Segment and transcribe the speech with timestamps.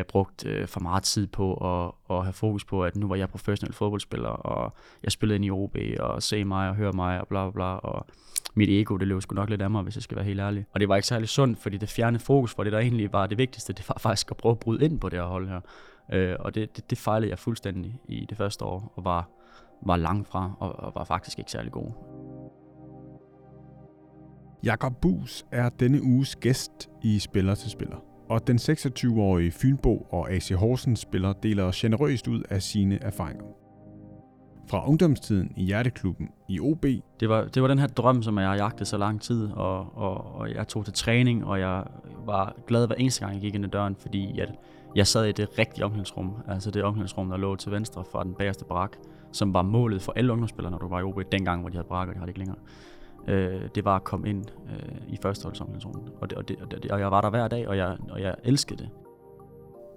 [0.00, 3.16] jeg brugt øh, for meget tid på at, at have fokus på, at nu var
[3.16, 7.20] jeg professionel fodboldspiller, og jeg spillede ind i OB, og se mig og høre mig,
[7.20, 8.06] og bla bla bla, og
[8.54, 10.66] mit ego, det løb sgu nok lidt af mig, hvis jeg skal være helt ærlig.
[10.72, 13.26] Og det var ikke særlig sundt, fordi det fjernede fokus for det, der egentlig var
[13.26, 15.60] det vigtigste, det var faktisk at prøve at bryde ind på det her hold her.
[16.12, 19.28] Øh, og det, det, det fejlede jeg fuldstændig i det første år, og var,
[19.86, 21.90] var langt fra, og, og var faktisk ikke særlig god.
[24.62, 28.09] Jakob Bus er denne uges gæst i Spiller til Spiller.
[28.30, 33.44] Og den 26-årige Fynbo og AC Horsens spiller deler generøst ud af sine erfaringer.
[34.68, 36.86] Fra ungdomstiden i Hjerteklubben i OB.
[37.20, 39.96] Det var, det var den her drøm, som jeg har jagtet så lang tid, og,
[39.96, 41.84] og, og jeg tog til træning, og jeg
[42.26, 44.54] var glad hver eneste gang, jeg gik ind ad døren, fordi at
[44.96, 48.34] jeg sad i det rigtige omklædningsrum, altså det omklædningsrum, der lå til venstre fra den
[48.34, 48.96] bagerste brak,
[49.32, 51.88] som var målet for alle ungdomsspillere, når du var i OB, dengang, hvor de havde
[51.88, 52.58] barakker, de har det ikke længere
[53.28, 56.12] øh, det var at komme ind øh, i førsteholdsomklædningsrummet.
[56.20, 58.20] Og, det, og, det, og, det, og jeg var der hver dag, og jeg, og
[58.22, 58.88] jeg elskede det.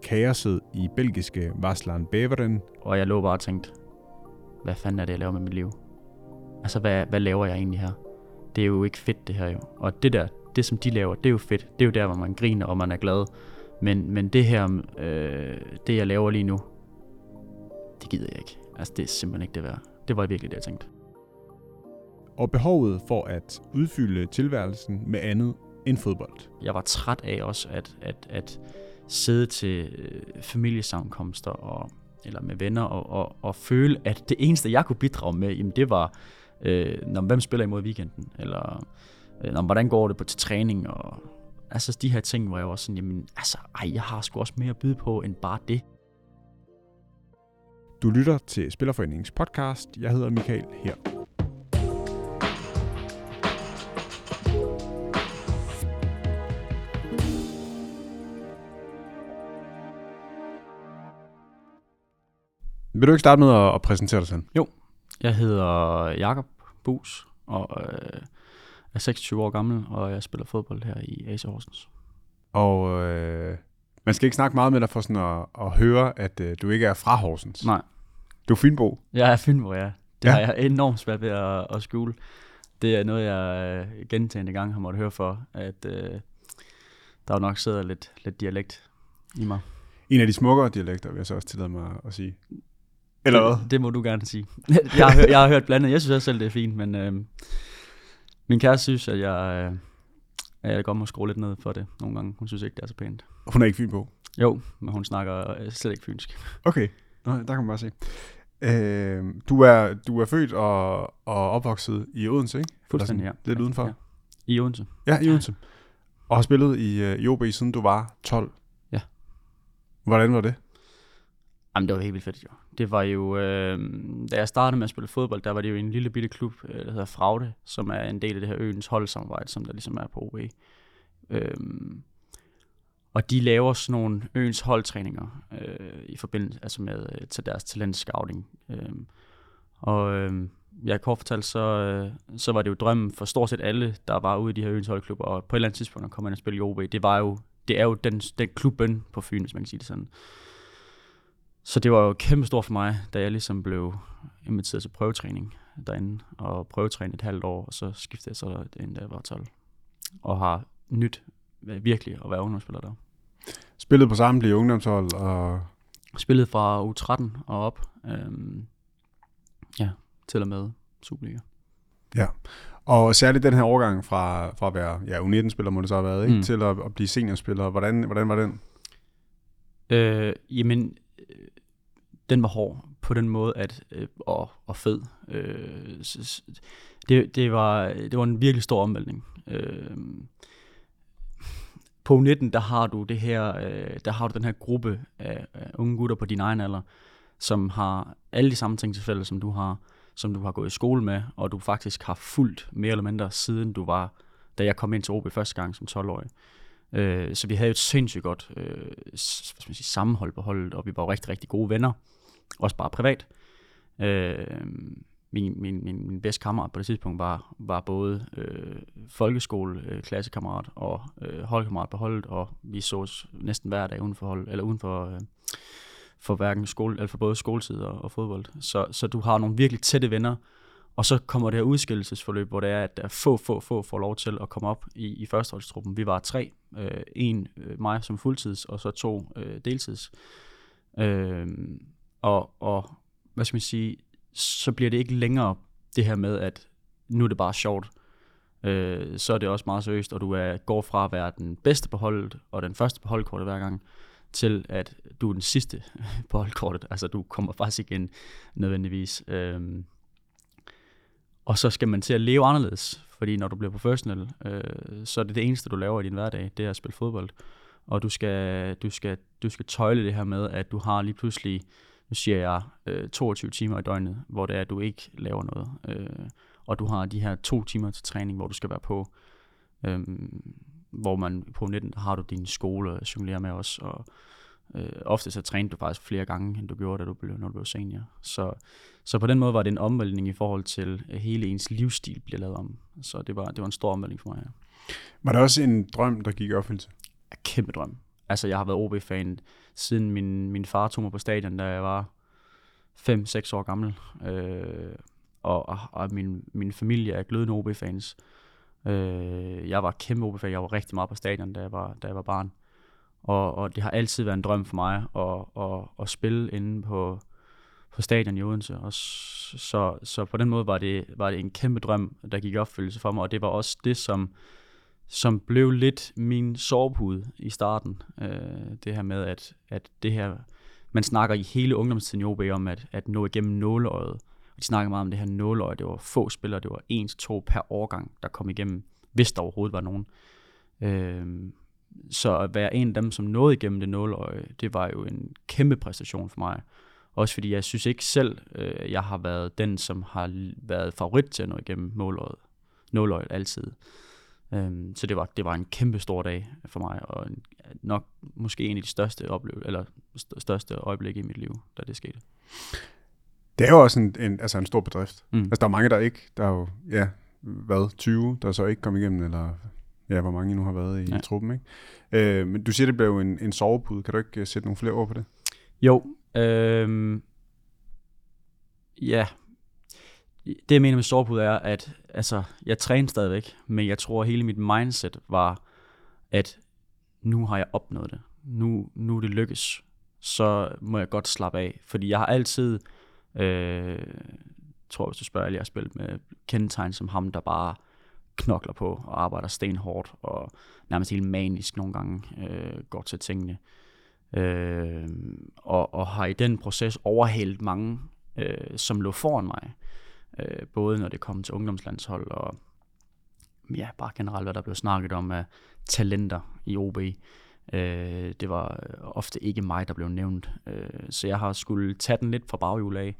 [0.04, 2.62] Kaoset i belgiske Vaslan Beveren.
[2.82, 3.70] Og jeg lå bare og tænkte,
[4.64, 5.72] hvad fanden er det, jeg laver med mit liv?
[6.64, 7.92] Altså, hvad, hvad laver jeg egentlig her?
[8.56, 9.60] Det er jo ikke fedt, det her jo.
[9.78, 11.68] Og det der, det som de laver, det er jo fedt.
[11.80, 13.26] Det er jo der, hvor man griner, og man er glad.
[13.82, 15.58] Men, men det her, øh,
[15.88, 16.58] det jeg laver lige nu,
[18.02, 18.58] det gider jeg ikke.
[18.80, 19.80] Altså, det er simpelthen ikke det værd.
[20.08, 20.88] Det var virkelig det, jeg tænkte
[22.38, 25.54] og behovet for at udfylde tilværelsen med andet
[25.86, 26.40] end fodbold.
[26.62, 28.60] Jeg var træt af også at, at, at
[29.08, 31.90] sidde til øh, familiesammenkomster og,
[32.26, 35.74] eller med venner og, og, og føle, at det eneste, jeg kunne bidrage med, jamen
[35.76, 36.14] det var,
[36.62, 38.86] øh, når, hvem spiller imod weekenden, eller
[39.44, 41.24] øh, når, hvordan går det på til træning, og
[41.72, 44.54] altså de her ting, hvor jeg var sådan, jamen altså, ej, jeg har sgu også
[44.58, 45.82] mere at byde på end bare det.
[48.02, 49.90] Du lytter til Spillerforeningens podcast.
[49.98, 51.13] Jeg hedder Michael her.
[63.04, 64.44] Vil du ikke starte med at, at præsentere dig selv?
[64.56, 64.68] Jo,
[65.22, 66.46] jeg hedder Jakob
[66.84, 68.22] Bus og øh,
[68.94, 71.90] er 26 år gammel, og jeg spiller fodbold her i AC Horsens.
[72.54, 73.58] Og øh,
[74.06, 76.70] man skal ikke snakke meget med dig for sådan at, at høre, at øh, du
[76.70, 77.66] ikke er fra Horsens.
[77.66, 77.82] Nej.
[78.50, 79.00] Du er Fynbo.
[79.14, 79.92] Jeg er Fynbo, ja.
[80.22, 80.32] Det ja.
[80.32, 82.14] har jeg enormt svært ved at, at skjule.
[82.82, 86.20] Det er noget, jeg øh, gentagende gang har måttet høre for, at øh,
[87.28, 88.84] der jo nok sidder lidt, lidt dialekt
[89.36, 89.60] i mig.
[90.10, 92.36] En af de smukkere dialekter, vil jeg så også tillade mig at sige.
[93.26, 93.64] Eller hvad?
[93.64, 94.46] Det, det må du gerne sige.
[94.98, 95.92] jeg, har, jeg har hørt blandet.
[95.92, 97.14] Jeg synes også selv, det er fint, men øh,
[98.48, 99.78] min kæreste synes, at jeg, øh,
[100.64, 102.36] at jeg godt må skrue lidt ned for det nogle gange.
[102.40, 103.26] Hun synes ikke, det er så pænt.
[103.48, 104.10] Hun er ikke fin på?
[104.38, 106.38] Jo, men hun snakker øh, slet ikke fynsk.
[106.66, 106.88] Okay,
[107.26, 107.92] Nå, der kan man bare se.
[108.62, 112.74] Øh, du, er, du er født og, og opvokset i Odense, ikke?
[112.92, 113.32] Fuldstændig, ja.
[113.46, 113.86] Lidt udenfor?
[113.86, 113.94] Ja.
[114.48, 114.86] I Odense.
[115.08, 115.56] Ja, i Odense.
[116.30, 118.52] Og har spillet i, uh, i OB, siden du var 12?
[118.92, 119.00] Ja.
[120.04, 120.56] Hvordan var det?
[121.76, 122.50] Jamen, det var helt vildt fedt, jo.
[122.78, 123.80] Det var jo, øh,
[124.32, 126.54] da jeg startede med at spille fodbold, der var det jo en lille bitte klub,
[126.70, 129.74] øh, der hedder Fraude, som er en del af det her øens holdsamarbejde, som der
[129.74, 130.40] ligesom er på OB.
[131.30, 131.54] Øh,
[133.14, 137.64] og de laver sådan nogle øens holdtræninger øh, i forbindelse altså med øh, til deres
[137.64, 138.48] talentscouting.
[138.70, 138.90] Øh,
[139.82, 140.48] og øh,
[140.86, 144.20] ja, kort fortalt, så, øh, så var det jo drømmen for stort set alle, der
[144.20, 146.28] var ude i de her øens holdklubber, og på et eller andet tidspunkt at komme
[146.28, 149.22] ind og spille i OB, det var jo, det er jo den, den klubben på
[149.22, 150.08] Fyn, hvis man kan sige det sådan.
[151.64, 153.94] Så det var jo kæmpe stort for mig, da jeg ligesom blev
[154.46, 155.54] inviteret til prøvetræning
[155.88, 159.22] derinde, og prøvetræne et halvt år, og så skiftede jeg så ind, da jeg var
[159.22, 159.46] 12.
[160.22, 161.24] Og har nyt
[161.62, 162.92] virkelig at være ungdomsspiller der.
[163.78, 165.14] Spillet på samtlige ungdomshold?
[165.14, 165.62] Og...
[166.18, 167.82] Spillet fra U13 og op.
[168.06, 168.68] Øhm,
[169.80, 169.90] ja,
[170.28, 170.70] til og med
[171.02, 171.40] Superliga.
[172.16, 172.28] Ja,
[172.86, 176.06] og særligt den her overgang fra, fra at være ja, U19-spiller, må det så have
[176.06, 176.36] været, ikke?
[176.36, 176.44] Mm.
[176.44, 177.70] til at, at blive seniorspiller.
[177.70, 178.60] Hvordan, hvordan var den?
[179.90, 180.98] Øh, jamen,
[182.30, 185.02] den var hård på den måde, at øh, og, og fed.
[185.28, 186.04] Øh,
[187.10, 189.26] det, det, var, det var en virkelig stor omvæltning.
[189.48, 189.98] Øh,
[192.04, 195.46] på 19 der har du det her, øh, der har du den her gruppe af,
[195.54, 196.82] af unge gutter på din egen alder,
[197.40, 199.78] som har alle de samme ting til fælles, som du har,
[200.16, 203.32] som du har gået i skole med, og du faktisk har fulgt mere eller mindre
[203.32, 204.14] siden du var,
[204.58, 206.30] da jeg kom ind til OB første gang som 12-årig.
[206.94, 210.74] Øh, så vi havde et sindssygt godt øh, hvad skal man sige, sammenhold på holdet,
[210.74, 211.92] og vi var rigtig, rigtig gode venner
[212.60, 213.28] også bare privat.
[214.00, 214.48] Øh,
[215.32, 218.76] min, min, min, min bedste kammerat på det tidspunkt var, var både øh,
[219.10, 224.16] folkeskole, øh, klassekammerat og øh, holdkammerat på holdet, og vi sås næsten hver dag uden
[224.16, 225.20] for, hold, eller uden for, øh,
[226.20, 228.46] for, hverken skole, eller for både skoletid og, og fodbold.
[228.62, 230.36] Så, så du har nogle virkelig tætte venner,
[230.96, 233.82] Og så kommer det her udskillelsesforløb, hvor det er, at der er få, få, få
[233.82, 235.98] får lov til at komme op i, i førsteholdstruppen.
[235.98, 236.52] Vi var tre.
[236.78, 240.12] Øh, en øh, mig som fuldtids, og så to øh, deltids.
[241.00, 241.48] Øh,
[242.24, 242.92] og, og
[243.34, 243.98] hvad skal man sige,
[244.34, 245.56] så bliver det ikke længere
[245.96, 246.68] det her med, at
[247.08, 247.88] nu er det bare sjovt.
[248.64, 251.56] Øh, så er det også meget seriøst, og du er, går fra at være den
[251.56, 253.82] bedste på holdet, og den første på holdkortet hver gang,
[254.32, 255.84] til at du er den sidste
[256.30, 256.86] på holdkortet.
[256.90, 258.10] Altså du kommer faktisk ikke ind
[258.56, 259.24] nødvendigvis.
[259.28, 259.84] Øh,
[261.46, 264.62] og så skal man til at leve anderledes, fordi når du bliver professionel, øh,
[265.06, 267.30] så er det det eneste, du laver i din hverdag, det er at spille fodbold.
[267.88, 271.14] Og du skal, du skal, du skal tøjle det her med, at du har lige
[271.14, 271.62] pludselig,
[272.14, 275.44] nu siger jeg, øh, 22 timer i døgnet, hvor det er, at du ikke laver
[275.44, 275.70] noget.
[275.88, 276.30] Øh,
[276.68, 279.06] og du har de her to timer til træning, hvor du skal være på.
[279.86, 280.00] Øh,
[280.92, 284.06] hvor man på 19 der har du din skole og jonglerer med os, og
[284.76, 287.48] øh, ofte så trænede du faktisk flere gange, end du gjorde, da du blev, når
[287.48, 288.02] du blev senior.
[288.22, 288.54] Så,
[289.04, 292.22] så på den måde var det en omvæltning i forhold til, at hele ens livsstil
[292.26, 292.78] bliver lavet om.
[293.02, 294.44] Så det var, det var en stor omvæltning for mig.
[294.46, 294.50] Ja.
[295.24, 296.90] Var det også en drøm, der gik i opfyldelse?
[297.32, 297.98] Ja, kæmpe drøm.
[298.34, 299.40] Altså, jeg har været OB-fan
[299.76, 302.06] siden min, min far tog mig på stadion, da jeg var
[303.00, 303.94] 5-6 år gammel.
[304.26, 304.96] Øh,
[305.44, 308.18] og, og, og min, min familie er glødende OB-fans.
[308.88, 310.52] Øh, jeg var kæmpe OB-fan.
[310.52, 312.52] Jeg var rigtig meget på stadion, da jeg var, da jeg var barn.
[313.24, 316.82] Og, og det har altid været en drøm for mig at, at, at spille inde
[316.82, 317.20] på,
[317.92, 318.78] på stadion i Odense.
[318.78, 322.54] Og så, så på den måde var det, var det en kæmpe drøm, der gik
[322.54, 324.30] i opfyldelse for mig, og det var også det, som,
[325.08, 328.02] som blev lidt min sovepude i starten.
[328.22, 328.30] Øh,
[328.84, 330.36] det her med, at, at det her,
[330.92, 334.14] man snakker i hele ungdomstiden i OB om, at, at nå igennem nåleøjet.
[334.14, 335.76] Og de snakker meget om det her nåleøje.
[335.76, 339.32] Det var få spillere, det var en til to per årgang, der kom igennem, hvis
[339.32, 340.06] der overhovedet var nogen.
[340.82, 341.52] Øh,
[342.12, 345.36] så at være en af dem, som nåede igennem det nåleøje, det var jo en
[345.48, 346.62] kæmpe præstation for mig.
[347.16, 351.26] Også fordi jeg synes ikke selv, øh, jeg har været den, som har været favorit
[351.26, 352.36] til at nå igennem nåløjet,
[352.92, 353.72] nåleøjet altid.
[354.54, 357.44] Øhm, så det var, det var en kæmpe stor dag for mig, og en,
[357.82, 358.06] nok
[358.36, 359.84] måske en af de største, oplevelser, eller
[360.38, 362.20] største øjeblikke i mit liv, da det skete.
[363.60, 365.26] Det er jo også en, en, altså en stor bedrift.
[365.32, 365.40] Mm.
[365.40, 367.08] Altså der er mange, der ikke, der er jo, ja,
[367.42, 369.54] hvad, 20, der så ikke kom igennem, eller
[370.10, 371.18] ja, hvor mange I nu har været i ja.
[371.18, 372.40] truppen, ikke?
[372.40, 374.04] Øh, men du siger, det blev en, en sovepude.
[374.04, 375.26] Kan du ikke uh, sætte nogle flere ord på det?
[375.82, 376.06] Jo.
[376.36, 377.20] Øh,
[379.02, 379.28] ja.
[380.46, 384.28] Det, jeg mener med sovepude, er, at altså, jeg træner stadigvæk, men jeg tror, at
[384.28, 385.62] hele mit mindset var,
[386.32, 386.60] at
[387.22, 388.22] nu har jeg opnået det.
[388.44, 389.84] Nu, nu er det lykkes.
[390.20, 391.80] Så må jeg godt slappe af.
[391.86, 392.80] Fordi jeg har altid,
[393.36, 394.00] øh,
[394.90, 397.76] tror hvis du spørger, jeg har spillet med kendetegn som ham, der bare
[398.36, 400.52] knokler på og arbejder stenhårdt og
[400.90, 403.58] nærmest helt manisk nogle gange øh, går til tingene.
[404.38, 405.10] Øh,
[405.58, 408.00] og, og har i den proces overhældt mange,
[408.38, 409.74] øh, som lå foran mig.
[410.40, 412.56] Øh, både når det kom til ungdomslandshold og
[413.76, 415.46] ja, bare generelt, hvad der blev snakket om af
[415.90, 416.98] talenter i OB.
[417.74, 420.50] Øh, det var øh, ofte ikke mig, der blev nævnt.
[420.68, 423.16] Øh, så jeg har skulle tage den lidt fra baghjul af.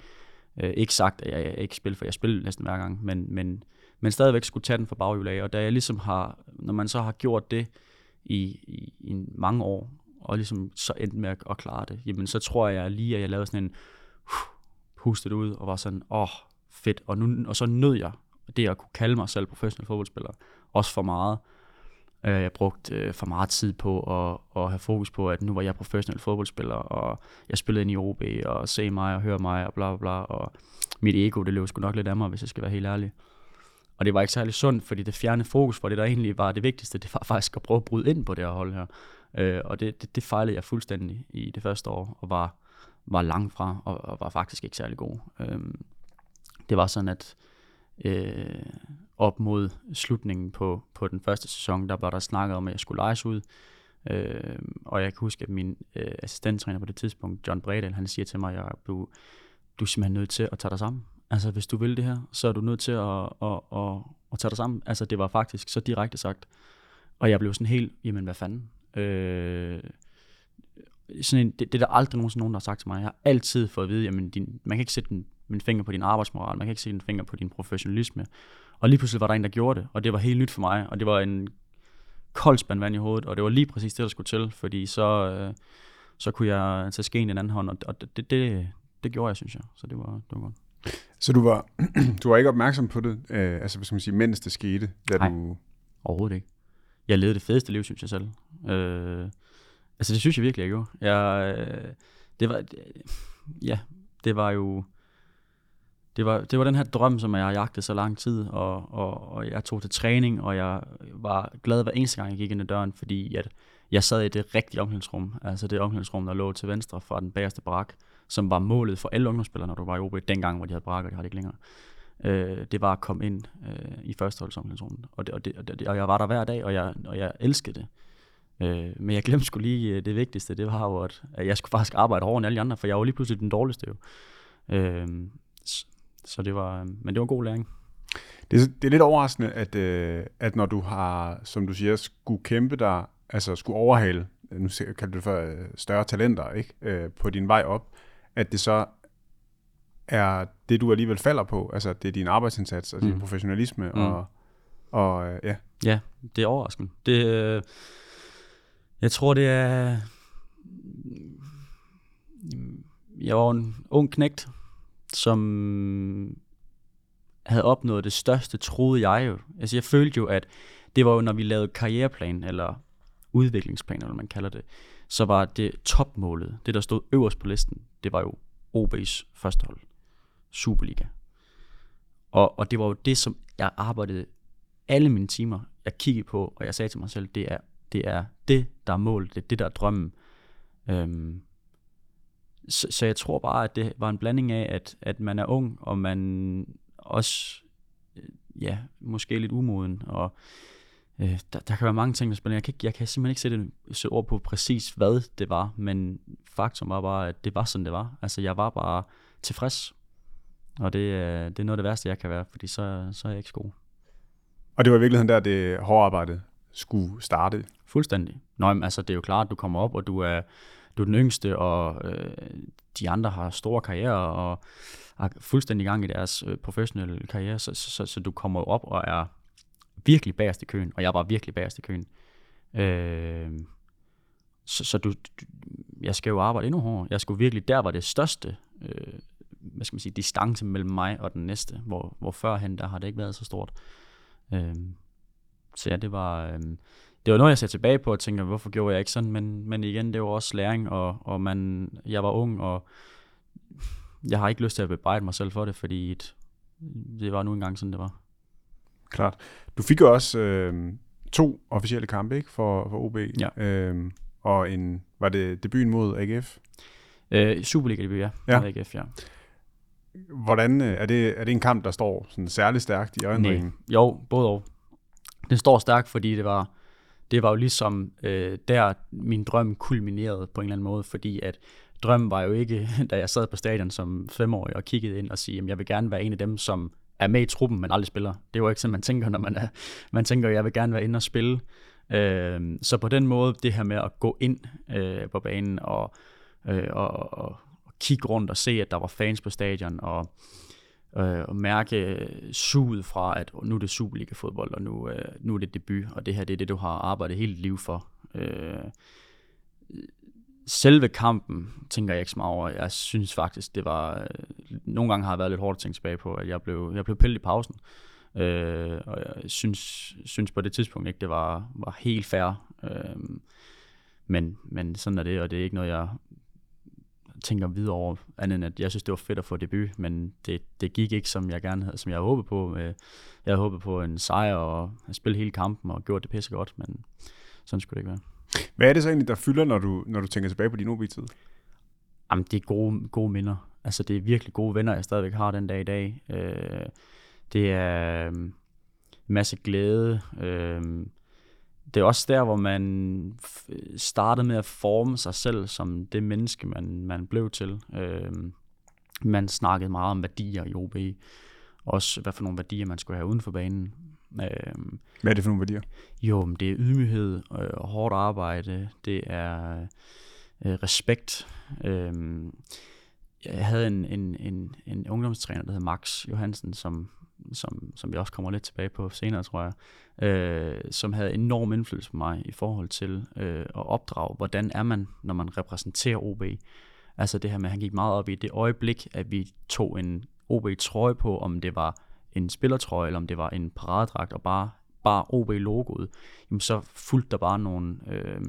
[0.64, 3.34] Øh, ikke sagt, at jeg, jeg ikke spiller, for jeg spiller næsten hver gang, men,
[3.34, 3.64] men
[4.04, 5.44] men stadigvæk skulle tage den fra baghjul af.
[5.44, 7.68] Og da jeg ligesom har, når man så har gjort det
[8.26, 9.90] i, i, i mange år,
[10.22, 13.22] og ligesom så endte med at, at klare det, jamen så tror jeg lige, at
[13.22, 13.76] jeg lavede sådan en
[14.26, 14.56] uh,
[14.96, 16.28] pustet ud, og var sådan, åh, oh,
[16.84, 17.02] fedt.
[17.08, 18.12] Og, nu, og så nød jeg
[18.58, 20.32] det at kunne kalde mig selv professionel fodboldspiller,
[20.74, 21.38] også for meget.
[22.26, 25.54] Øh, jeg brugte øh, for meget tid på at, at have fokus på, at nu
[25.54, 27.20] var jeg professionel fodboldspiller, og
[27.50, 30.10] jeg spillede ind i OB, og se mig og høre mig, og bla bla bla,
[30.10, 30.52] og
[31.00, 33.12] mit ego, det løb sgu nok lidt af mig, hvis jeg skal være helt ærlig.
[33.98, 36.52] Og det var ikke særlig sundt, fordi det fjernede fokus for det, der egentlig var
[36.52, 38.86] det vigtigste, det var faktisk at prøve at bryde ind på det her hold her.
[39.38, 42.56] Øh, og det, det, det fejlede jeg fuldstændig i det første år, og var,
[43.06, 45.18] var langt fra, og, og var faktisk ikke særlig god.
[45.40, 45.60] Øh,
[46.70, 47.36] det var sådan, at
[48.06, 48.66] øh,
[49.18, 52.80] op mod slutningen på, på den første sæson, der var der snakket om, at jeg
[52.80, 53.42] skulle lejes ud.
[54.12, 58.08] Øh, og jeg kan huske, at min øh, assistenttræner på det tidspunkt, John Bredal, han
[58.08, 59.08] siger til mig, at jeg, du,
[59.80, 61.06] du er simpelthen nødt til at tage dig sammen.
[61.30, 63.98] Altså, hvis du vil det her, så er du nødt til at, at, at,
[64.32, 64.82] at tage dig sammen.
[64.86, 66.46] Altså, det var faktisk så direkte sagt.
[67.20, 68.70] Og jeg blev sådan helt, jamen, hvad fanden?
[68.96, 69.84] Øh,
[71.22, 72.96] sådan en, det, det er der aldrig nogensinde nogen, der har sagt til mig.
[72.96, 75.84] Jeg har altid fået at vide, jamen, din, man kan ikke sætte en, en finger
[75.84, 78.26] på din arbejdsmoral, man kan ikke sætte en finger på din professionalisme.
[78.80, 80.62] Og lige pludselig var der en, der gjorde det, og det var helt nyt for
[80.62, 81.48] mig, og det var en
[82.34, 84.86] kold spand vand i hovedet, og det var lige præcis det, der skulle til, fordi
[84.86, 85.54] så, øh,
[86.18, 88.70] så kunne jeg tage skeen i den anden hånd, og det, det, det,
[89.04, 89.64] det gjorde jeg, synes jeg.
[89.76, 90.54] Så det var, det var godt.
[91.20, 91.68] Så du var,
[92.24, 94.92] du var ikke opmærksom på det, øh, altså hvad skal man sige, mens det skete?
[95.10, 95.58] Da Nej, du...
[96.04, 96.48] overhovedet ikke.
[97.08, 98.30] Jeg levede det fedeste liv, synes jeg selv.
[98.70, 99.30] Øh,
[100.00, 100.86] altså det synes jeg virkelig, jeg gjorde.
[101.02, 101.94] Jeg, øh,
[102.40, 102.64] det var,
[103.62, 103.80] ja,
[104.24, 104.84] det var jo,
[106.16, 108.94] det var, det var den her drøm, som jeg har jagtet så lang tid, og,
[108.94, 110.82] og, og jeg tog til træning, og jeg
[111.14, 113.48] var glad hver eneste gang, jeg gik ind ad døren, fordi at
[113.92, 117.32] jeg sad i det rigtige omklædningsrum, altså det omklædningsrum, der lå til venstre fra den
[117.32, 117.94] bagerste brak,
[118.28, 120.84] som var målet for alle ungdomsspillere, når du var i OB, dengang, hvor de havde
[120.84, 121.56] brak, og de har det ikke længere.
[122.24, 125.88] Øh, det var at komme ind øh, i førsteholdsomklædningsrummet, og, det, og, det, og, det,
[125.88, 127.88] og jeg var der hver dag, og jeg, og jeg elskede det.
[128.60, 131.72] Øh, men jeg glemte skulle lige øh, det vigtigste, det var jo, at jeg skulle
[131.72, 133.96] faktisk arbejde hårdere end alle de andre, for jeg var lige pludselig den dårligste jo.
[134.76, 135.08] Øh,
[136.26, 137.68] så det var, men det var god læring.
[138.52, 141.96] Det er, det er lidt overraskende, at, øh, at når du har, som du siger,
[141.96, 146.74] skulle kæmpe dig, altså skulle overhale, nu kalder du det for øh, større talenter, ikke,
[146.82, 147.90] øh, på din vej op,
[148.36, 148.86] at det så
[150.08, 153.20] er det, du alligevel falder på, altså det er din arbejdsindsats og din mm.
[153.20, 154.02] professionalisme, mm.
[154.02, 154.26] og,
[154.92, 155.56] og øh, ja.
[155.86, 156.00] Ja,
[156.36, 156.92] det er overraskende.
[157.06, 157.62] Det, øh,
[159.02, 159.98] jeg tror, det er...
[163.18, 164.48] Jeg var en ung knægt,
[165.16, 166.38] som
[167.46, 169.38] havde opnået det største, troede jeg jo.
[169.60, 170.48] Altså jeg følte jo, at
[170.96, 172.74] det var jo, når vi lavede karriereplan, eller
[173.34, 174.62] udviklingsplan, eller man kalder det,
[175.08, 178.34] så var det topmålet, det der stod øverst på listen, det var jo
[178.78, 179.78] OB's første hold.
[180.52, 181.06] Superliga.
[182.32, 184.26] Og, og det var jo det, som jeg arbejdede
[184.88, 187.58] alle mine timer, jeg kiggede på, og jeg sagde til mig selv, det er
[187.92, 190.14] det, er det der er målet, det er det, der er drømmen.
[190.90, 191.42] Øhm,
[192.70, 195.46] så, så jeg tror bare, at det var en blanding af, at, at man er
[195.46, 196.68] ung, og man
[196.98, 197.62] også,
[198.16, 198.24] øh,
[198.62, 200.36] ja, måske lidt umoden, og
[201.20, 202.56] øh, der, der kan være mange ting, der spiller.
[202.56, 205.74] Jeg kan, ikke, jeg kan simpelthen ikke sætte, sætte ord på præcis, hvad det var,
[205.76, 206.20] men
[206.56, 208.18] faktum var bare, at det var sådan, det var.
[208.22, 209.04] Altså, jeg var bare
[209.42, 209.94] tilfreds,
[210.80, 211.02] og det,
[211.58, 213.50] det er noget af det værste, jeg kan være, fordi så, så er jeg ikke
[213.50, 213.72] så god.
[214.76, 216.42] Og det var i virkeligheden der, det hårde arbejde
[216.72, 217.66] skulle starte?
[217.86, 218.42] Fuldstændig.
[218.58, 220.42] Nå, men altså, det er jo klart, at du kommer op, og du er
[220.98, 222.36] du er den yngste, og øh,
[223.00, 224.64] de andre har store karrierer og
[225.20, 228.62] er fuldstændig i gang i deres øh, professionelle karriere, så, så, så, så du kommer
[228.62, 229.26] op og er
[230.06, 232.06] virkelig bagerst i køen, og jeg var virkelig bagerst i køen.
[232.74, 233.52] Øh,
[234.66, 235.46] så, så du, du,
[236.02, 237.08] jeg skal jo arbejde endnu hårdere.
[237.10, 239.20] Jeg skulle virkelig, der var det største, øh,
[239.60, 243.00] hvad skal man sige, distance mellem mig og den næste, hvor, hvor førhen, der har
[243.00, 243.72] det ikke været så stort.
[244.54, 244.76] Øh,
[245.76, 246.60] så ja, det var, øh,
[247.26, 249.32] det var noget, jeg ser tilbage på og tænker, hvorfor gjorde jeg ikke sådan?
[249.32, 252.88] Men, men igen, det var også læring, og, og man, jeg var ung, og
[254.30, 256.36] jeg har ikke lyst til at bebrejde mig selv for det, fordi et,
[257.20, 258.20] det var nu engang sådan, det var.
[259.10, 259.36] Klart.
[259.78, 260.94] Du fik jo også øh,
[261.32, 263.64] to officielle kampe ikke, for, for OB, ja.
[263.64, 264.12] øh,
[264.42, 266.58] og en, var det debuten mod AGF?
[267.32, 268.30] Øh, Superliga-debut, ja.
[268.48, 268.64] ja.
[268.64, 269.02] AGF, ja.
[270.30, 273.74] Hvordan, øh, er det, er det en kamp, der står sådan særlig stærkt i øjenringen?
[273.90, 274.64] Jo, både og.
[275.50, 276.70] Den står stærkt, fordi det var,
[277.32, 281.40] det var jo ligesom øh, der, min drøm kulminerede på en eller anden måde, fordi
[281.44, 281.60] at
[282.04, 285.38] drømmen var jo ikke, da jeg sad på stadion som femårig og kiggede ind og
[285.38, 287.92] sige, at jeg vil gerne være en af dem, som er med i truppen, men
[287.92, 288.34] aldrig spiller.
[288.54, 289.68] Det var ikke sådan, man tænker, når man er,
[290.12, 291.60] man tænker, at jeg vil gerne være inde og spille.
[292.12, 294.60] Øh, så på den måde, det her med at gå ind
[294.96, 296.14] øh, på banen og,
[296.70, 297.56] øh, og, og, og
[298.00, 300.34] kigge rundt og se, at der var fans på stadion, og
[301.18, 305.54] øh, og mærke øh, suget fra, at nu er det Superliga-fodbold, og nu, øh, nu
[305.56, 307.78] er det debut, og det her det er det, du har arbejdet hele dit liv
[307.78, 308.08] for.
[308.36, 308.84] Øh,
[310.68, 312.70] selve kampen tænker jeg ikke så meget over.
[312.70, 314.20] Jeg synes faktisk, det var...
[314.20, 314.28] Øh,
[314.86, 317.06] nogle gange har jeg været lidt hårdt at tænke tilbage på, at jeg blev, jeg
[317.06, 317.76] blev pillet i pausen.
[318.36, 322.68] Øh, og jeg synes, synes på det tidspunkt ikke, det var, var helt fair.
[322.84, 323.16] Øh,
[324.28, 326.08] men, men sådan er det, og det er ikke noget, jeg
[327.44, 330.34] tænker videre over, andet end at jeg synes, det var fedt at få debut, men
[330.46, 332.76] det, det gik ikke, som jeg gerne havde, som jeg havde håbet på.
[332.76, 332.94] Øh, jeg
[333.46, 336.74] havde håbet på en sejr og at spille hele kampen og gjort det pisse godt,
[336.78, 337.06] men
[337.66, 338.20] sådan skulle det ikke være.
[338.76, 340.88] Hvad er det så egentlig, der fylder, når du, når du tænker tilbage på din
[340.88, 341.24] OB-tid?
[342.32, 343.70] Jamen, det er gode, gode minder.
[343.84, 346.22] Altså, det er virkelig gode venner, jeg stadigvæk har den dag i dag.
[346.30, 346.86] Øh,
[347.54, 348.54] det er øhm,
[349.28, 350.22] masse glæde.
[350.42, 350.82] Øh,
[351.94, 353.40] det er også der, hvor man
[353.98, 357.82] startede med at forme sig selv som det menneske, man, man blev til.
[357.96, 358.32] Øh,
[359.22, 360.96] man snakkede meget om værdier i OB.
[361.86, 363.94] Også hvad for nogle værdier, man skulle have uden for banen.
[364.42, 364.74] Øh,
[365.22, 365.82] hvad er det for nogle værdier?
[366.22, 368.90] Jo, men det er ydmyghed og øh, hårdt arbejde.
[369.06, 369.82] Det er
[370.66, 371.48] øh, respekt.
[371.84, 372.14] Øh,
[373.46, 377.10] jeg havde en, en, en, en ungdomstræner, der hed Max Johansen, som
[377.54, 379.74] som, som vi også kommer lidt tilbage på senere, tror jeg,
[380.28, 384.84] øh, som havde enorm indflydelse på mig i forhold til øh, at opdrage, hvordan er
[384.84, 386.44] man, når man repræsenterer OB.
[387.18, 390.00] Altså det her med, at han gik meget op i det øjeblik, at vi tog
[390.00, 391.98] en OB-trøje på, om det var
[392.34, 394.70] en spillertrøje, eller om det var en paradragt, og bare,
[395.04, 396.10] bare OB-logoet,
[396.52, 398.42] jamen så fulgte der bare nogle, øh,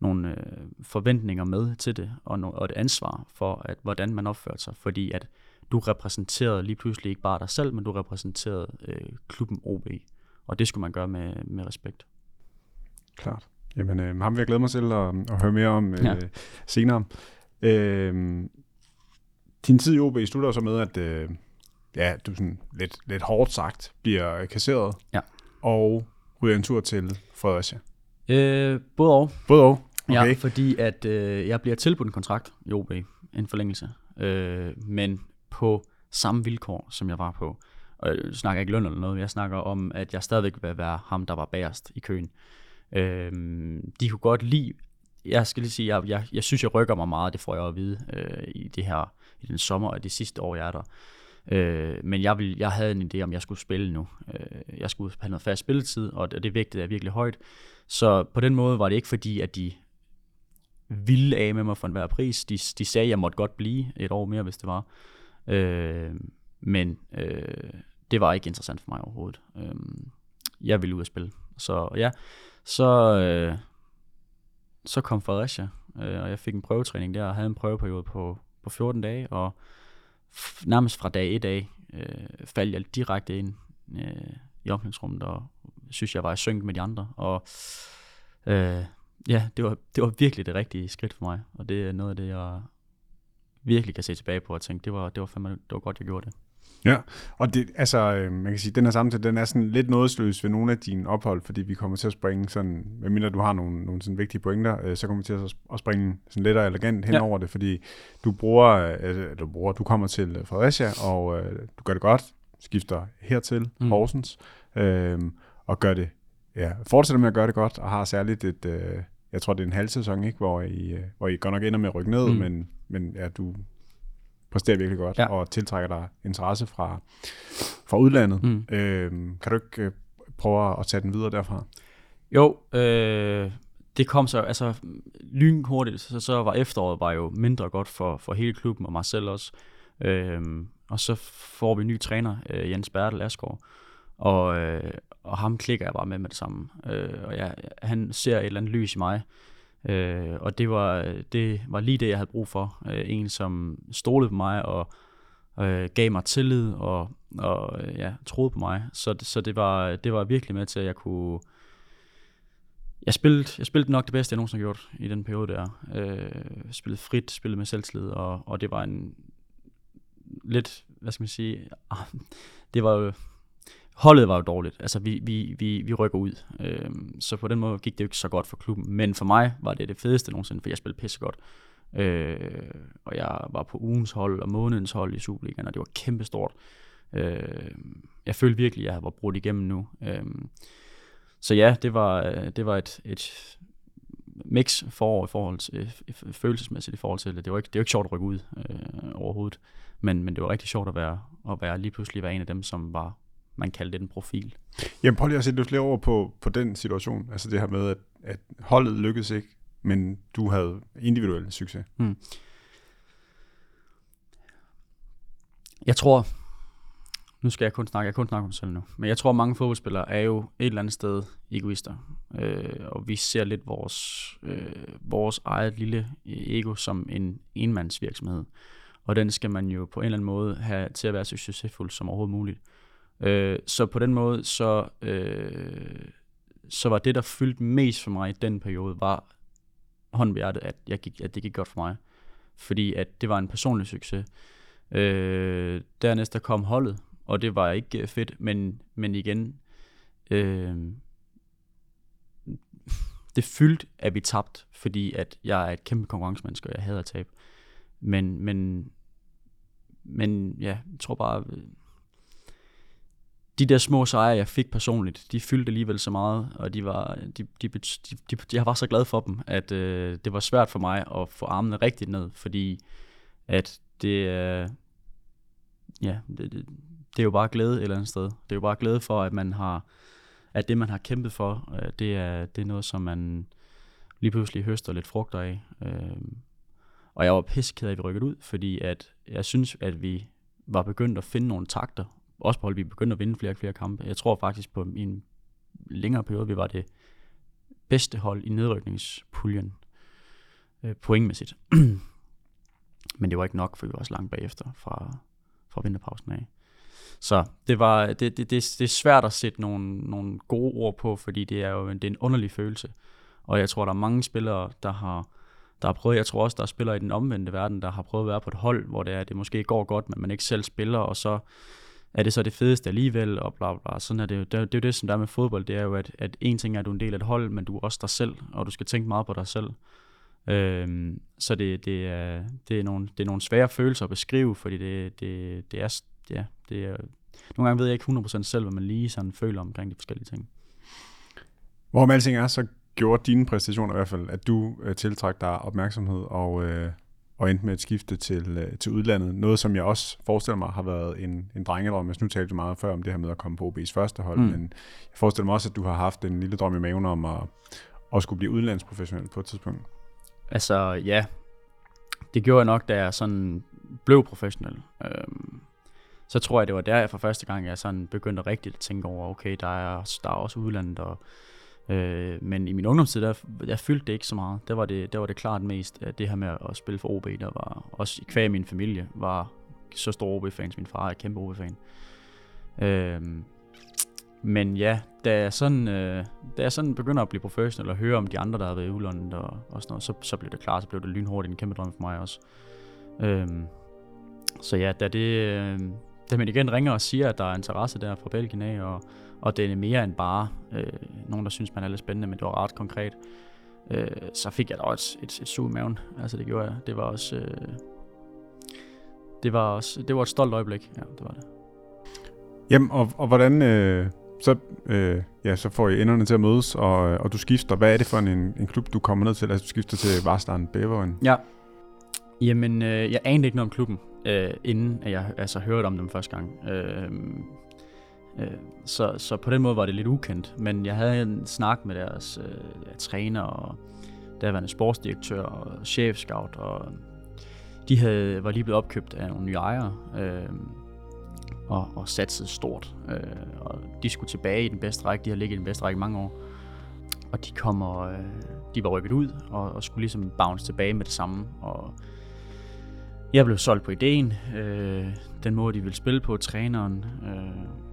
[0.00, 4.26] nogle øh, forventninger med til det, og, no, og et ansvar for, at hvordan man
[4.26, 4.76] opførte sig.
[4.76, 5.28] Fordi at
[5.70, 9.86] du repræsenterede lige pludselig ikke bare dig selv, men du repræsenterede øh, klubben OB.
[10.46, 12.06] Og det skulle man gøre med, med respekt.
[13.16, 13.46] Klart.
[13.76, 16.16] Jamen, øh, ham vil jeg glæde mig til at, at høre mere om øh, ja.
[16.66, 17.04] senere.
[17.62, 18.44] Øh,
[19.66, 21.30] din tid i OB slutter så med, at øh,
[21.96, 24.94] ja, du sådan lidt, lidt hårdt sagt bliver kasseret.
[25.12, 25.20] Ja.
[25.62, 26.04] Og
[26.42, 27.78] ryger en tur til Fredericia.
[28.28, 29.30] Øh, både og.
[29.48, 29.80] Både og?
[30.08, 30.26] Okay.
[30.26, 32.92] Ja, fordi at øh, jeg bliver tilbudt en kontrakt i OB,
[33.32, 33.88] en forlængelse.
[34.18, 35.20] Øh, men
[35.58, 37.56] på samme vilkår, som jeg var på.
[37.98, 40.98] Og jeg snakker ikke løn eller noget, jeg snakker om, at jeg stadigvæk vil være
[41.04, 42.30] ham, der var bagerst i køen.
[42.92, 44.72] Øhm, de kunne godt lide,
[45.24, 47.66] jeg skal lige sige, jeg, jeg, jeg synes, jeg rykker mig meget, det får jeg
[47.66, 50.70] at vide øh, i det her, i den sommer og det sidste år, jeg er
[50.70, 50.82] der.
[51.52, 54.08] Øh, men jeg, vil, jeg havde en idé om, jeg skulle spille nu.
[54.34, 57.38] Øh, jeg skulle have noget fast spilletid, og det, det vægtede jeg virkelig højt.
[57.86, 59.72] Så på den måde var det ikke fordi, at de
[60.88, 62.44] ville af med mig for enhver pris.
[62.44, 64.84] De, de sagde, at jeg måtte godt blive et år mere, hvis det var.
[65.48, 66.14] Øh,
[66.60, 67.70] men øh,
[68.10, 69.40] det var ikke interessant for mig overhovedet.
[69.56, 69.74] Øh,
[70.60, 71.32] jeg ville ud og spille.
[71.56, 72.10] Så ja,
[72.64, 73.58] så, øh,
[74.84, 78.38] så kom Fredericia, øh, og jeg fik en prøvetræning der, og havde en prøveperiode på,
[78.62, 79.56] på 14 dage, og
[80.66, 83.54] nærmest fra dag 1 af øh, faldt jeg direkte ind
[83.94, 85.46] øh, i omklædningsrummet, og
[85.90, 87.46] synes, jeg var i synk med de andre, og
[88.46, 88.84] øh,
[89.28, 92.10] ja, det var, det var virkelig det rigtige skridt for mig, og det er noget
[92.10, 92.62] af det, jeg
[93.68, 95.98] virkelig kan se tilbage på og tænke, det var, det var, fandme, det var godt,
[95.98, 96.34] jeg gjorde det.
[96.84, 96.96] Ja,
[97.38, 100.44] og det, altså, øh, man kan sige, den her samtale, den er sådan lidt nådesløs
[100.44, 103.52] ved nogle af dine ophold, fordi vi kommer til at springe sådan, medmindre du har
[103.52, 106.56] nogle, nogle sådan vigtige pointer, øh, så kommer vi til at, at springe sådan lidt
[106.56, 107.20] og elegant hen ja.
[107.20, 107.82] over det, fordi
[108.24, 112.24] du bruger, øh, du bruger, du kommer til Fredericia, og øh, du gør det godt,
[112.60, 113.88] skifter hertil, mm.
[113.88, 114.38] Horsens,
[114.76, 115.18] øh,
[115.66, 116.08] og gør det,
[116.56, 119.62] ja, fortsætter med at gøre det godt, og har særligt et, øh, jeg tror det
[119.62, 121.94] er en halv sæson, ikke, hvor I, øh, hvor I godt nok ender med at
[121.94, 122.36] rykke ned, mm.
[122.36, 123.54] men, men ja, du
[124.50, 125.26] præsterer virkelig godt, ja.
[125.26, 127.00] og tiltrækker dig interesse fra,
[127.86, 128.42] fra udlandet.
[128.42, 128.66] Mm.
[128.70, 129.92] Øh, kan du ikke øh,
[130.36, 131.64] prøve at tage den videre derfra?
[132.30, 133.50] Jo, øh,
[133.96, 134.74] det kom så, altså
[135.20, 139.04] lynhurtigt, så, så var efteråret var jo mindre godt for, for hele klubben og mig
[139.04, 139.52] selv også.
[140.00, 140.42] Øh,
[140.90, 141.14] og så
[141.58, 143.58] får vi en ny træner, øh, Jens Bertel Asgaard,
[144.18, 144.90] og, øh,
[145.22, 146.68] og ham klikker jeg bare med med det samme.
[146.86, 149.22] Øh, og jeg, han ser et eller andet lys i mig,
[149.84, 152.82] Øh, og det var, det var lige det, jeg havde brug for.
[152.86, 154.92] Øh, en, som stolede på mig og
[155.60, 158.82] øh, gav mig tillid og, og øh, ja, troede på mig.
[158.92, 161.40] Så, så det, var, det var virkelig med til, at jeg kunne...
[163.06, 165.80] Jeg spillede, jeg spillede nok det bedste, jeg nogensinde har gjort i den periode der.
[165.94, 169.14] Øh, spillede frit, spillede med selvtillid, og, og det var en
[170.44, 172.06] lidt, hvad skal man sige, ah,
[172.74, 173.12] det var jo
[173.98, 174.76] holdet var jo dårligt.
[174.80, 176.32] Altså, vi, vi, vi, vi rykker ud.
[176.60, 178.92] Øh, så på den måde gik det jo ikke så godt for klubben.
[178.92, 181.36] Men for mig var det det fedeste nogensinde, for jeg spillede pissegodt.
[181.96, 182.70] Øh,
[183.04, 186.52] og jeg var på ugens hold og månedens hold i Superligaen, og det var kæmpestort.
[187.12, 187.70] Øh,
[188.26, 189.88] jeg følte virkelig, at jeg var brudt igennem nu.
[190.02, 190.24] Øh,
[191.40, 193.58] så ja, det var, øh, det var et, et
[194.26, 195.92] mix for i forhold til,
[196.32, 197.44] følelsesmæssigt i forhold til det.
[197.44, 199.60] Det var ikke, det var ikke sjovt at rykke ud øh, overhovedet,
[200.00, 202.46] men, men det var rigtig sjovt at være, at være lige pludselig være en af
[202.46, 203.16] dem, som var
[203.58, 204.54] man kalder det en profil.
[205.02, 207.66] Jamen prøv lige at sætte lidt flere over på, på den situation, altså det her
[207.66, 209.48] med, at, at holdet lykkedes ikke,
[209.82, 211.84] men du havde individuel succes.
[211.96, 212.16] Hmm.
[215.86, 216.26] Jeg tror,
[217.42, 219.32] nu skal jeg kun snakke, jeg kun snakke om mig selv nu, men jeg tror,
[219.32, 224.24] mange fodboldspillere er jo et eller andet sted egoister, øh, og vi ser lidt vores,
[224.42, 228.44] øh, vores eget lille ego som en enmandsvirksomhed,
[229.04, 231.36] og den skal man jo på en eller anden måde have til at være så
[231.36, 232.58] succesfuld som overhovedet muligt.
[232.58, 232.77] Øh,
[233.20, 236.08] Øh, så på den måde, så, øh,
[236.68, 239.36] så var det, der fyldte mest for mig i den periode, var
[240.12, 241.96] hånden at, jeg gik, at det gik godt for mig.
[242.56, 244.26] Fordi at det var en personlig succes.
[244.90, 249.60] Øh, dernæst der kom holdet, og det var ikke øh, fedt, men, men igen,
[250.30, 250.76] øh,
[253.36, 256.98] det fyldte, at vi tabte, fordi at jeg er et kæmpe konkurrencemenneske, og jeg hader
[256.98, 257.28] at tabe.
[258.00, 258.90] Men, men,
[260.04, 261.44] men ja, jeg tror bare,
[263.58, 267.18] de der små sejre, jeg fik personligt, de fyldte alligevel så meget, og de var,
[267.38, 270.70] de, de, de, de, jeg var så glad for dem, at øh, det var svært
[270.70, 272.78] for mig at få armene rigtigt ned, fordi
[273.48, 274.68] at det, øh,
[276.02, 276.66] ja, det, det,
[277.16, 278.22] det er jo bare glæde et eller andet sted.
[278.22, 279.84] Det er jo bare glæde for, at man har,
[280.54, 283.46] at det man har kæmpet for, øh, det, er, det er noget, som man
[284.20, 285.62] lige pludselig høster lidt frugter af.
[285.82, 286.16] Øh,
[287.14, 290.26] og jeg var pisseked af, at vi rykkede ud, fordi at jeg synes, at vi
[290.66, 292.04] var begyndt at finde nogle takter,
[292.40, 294.04] også på Holby begyndte at vinde flere og flere kampe.
[294.04, 295.22] Jeg tror faktisk på en
[295.86, 296.86] længere periode, vi var det
[297.88, 299.74] bedste hold i nedrykningspuljen
[300.82, 301.56] øh, pointmæssigt.
[303.18, 305.16] Men det var ikke nok, for vi var også langt bagefter fra,
[305.68, 306.46] fra vinterpausen af.
[307.20, 310.96] Så det, var, det, det, det, det er svært at sætte nogle, nogle gode ord
[310.96, 312.92] på, fordi det er jo det er en underlig følelse.
[313.42, 315.26] Og jeg tror, der er mange spillere, der har,
[315.82, 318.02] der har prøvet, jeg tror også, der er spillere i den omvendte verden, der har
[318.02, 320.30] prøvet at være på et hold, hvor det, er, det måske går godt, men man
[320.30, 321.38] ikke selv spiller, og så
[322.14, 323.98] er det så det fedeste alligevel, og bla bla.
[323.98, 324.40] Sådan er det jo.
[324.40, 326.10] Det, er, det er jo det, som der er med fodbold, det er jo, at,
[326.18, 327.80] at en ting er, at du er en del af et hold, men du er
[327.80, 329.70] også dig selv, og du skal tænke meget på dig selv.
[330.46, 334.54] Øhm, så det, det, er, det, er nogle, det er nogle svære følelser at beskrive,
[334.54, 336.96] fordi det, det, det er, ja, det er,
[337.56, 340.24] nogle gange ved jeg ikke 100% selv, hvad man lige sådan føler omkring de forskellige
[340.24, 340.48] ting.
[341.90, 345.58] Hvorom alting er, så gjorde dine præstationer i hvert fald, at du øh, tiltrak dig
[345.58, 346.92] opmærksomhed og, øh,
[347.38, 349.34] og endte med et skifte til, øh, til udlandet.
[349.34, 352.08] Noget, som jeg også forestiller mig har været en, en drengedrøm.
[352.08, 354.22] Jeg nu talte du meget før om det her med at komme på OB's første
[354.22, 354.44] hold, mm.
[354.44, 354.62] men
[355.10, 357.40] jeg forestiller mig også, at du har haft en lille drøm i maven om at,
[358.14, 359.80] at skulle blive udlandsprofessionel på et tidspunkt.
[360.50, 361.24] Altså, ja.
[362.34, 363.64] Det gjorde jeg nok, da jeg sådan
[364.04, 364.82] blev professionel.
[365.04, 365.60] Øhm,
[366.28, 368.80] så tror jeg, det var der, jeg for første gang, jeg sådan begyndte rigtigt at
[368.80, 371.18] tænke over, okay, der er, der er også udlandet, og,
[371.88, 373.34] øh, men i min ungdomstid, der,
[373.66, 374.60] jeg fyldte det ikke så meget.
[374.68, 377.08] Der var det, der var det klart mest, at det her med at spille for
[377.08, 379.52] OB, der var også i kvæg min familie, var
[379.94, 380.76] så stor OB-fans.
[380.76, 381.76] Min far er kæmpe OB-fan.
[382.82, 383.22] Øh,
[384.42, 386.24] men ja, da jeg, sådan, øh,
[386.56, 388.86] da jeg sådan begynder at blive professionel og høre om de andre, der har været
[388.86, 391.50] i udlandet og, og sådan noget, så, så blev det klart, så blev det lynhurtigt
[391.50, 392.40] en kæmpe drøm for mig også.
[393.20, 393.46] Øh,
[394.60, 395.78] så ja, da det, øh,
[396.30, 399.02] da man igen ringer og siger, at der er interesse der fra Belgien af, og,
[399.40, 400.92] og det er mere end bare øh,
[401.28, 403.12] nogen, der synes, man er lidt spændende, men det var ret konkret,
[403.90, 405.98] øh, så fik jeg da også et, et, et sug i maven.
[406.22, 406.74] Altså det gjorde jeg.
[406.86, 407.36] Det var også...
[407.36, 407.68] Øh,
[409.42, 411.44] det var også, det var et stolt øjeblik, ja, det var det.
[412.70, 416.74] Jamen, og, og hvordan, øh, så, øh, ja, så får I enderne til at mødes,
[416.74, 417.76] og, og du skifter.
[417.76, 419.50] Hvad er det for en, en klub, du kommer ned til?
[419.50, 421.18] Altså, du skifter til Varstan Beveren.
[421.24, 421.36] Ja.
[422.40, 425.96] Jamen, øh, jeg anede ikke noget om klubben øh, inden at jeg altså, hørte om
[425.96, 426.68] dem første gang.
[426.68, 427.10] Øh, øh,
[428.38, 428.50] Øh,
[428.84, 431.94] så, så på den måde var det lidt ukendt, men jeg havde en snak med
[431.94, 433.76] deres øh, træner og
[434.40, 436.92] derværende sportsdirektør og chefscout, og
[437.88, 440.48] de havde, var lige blevet opkøbt af nogle nye ejere, øh,
[441.68, 442.94] og, og satset stort.
[443.08, 443.20] Øh,
[443.60, 445.98] og de skulle tilbage i den bedste række, de har ligget i den bedste række
[445.98, 446.40] i mange år.
[447.32, 448.18] Og de kommer, øh,
[448.74, 451.94] de var rykket ud, og, og skulle ligesom bounce tilbage med det samme, og
[453.32, 455.06] jeg blev solgt på ideen, øh,
[455.44, 457.04] den måde de ville spille på, træneren.
[457.24, 457.87] Øh,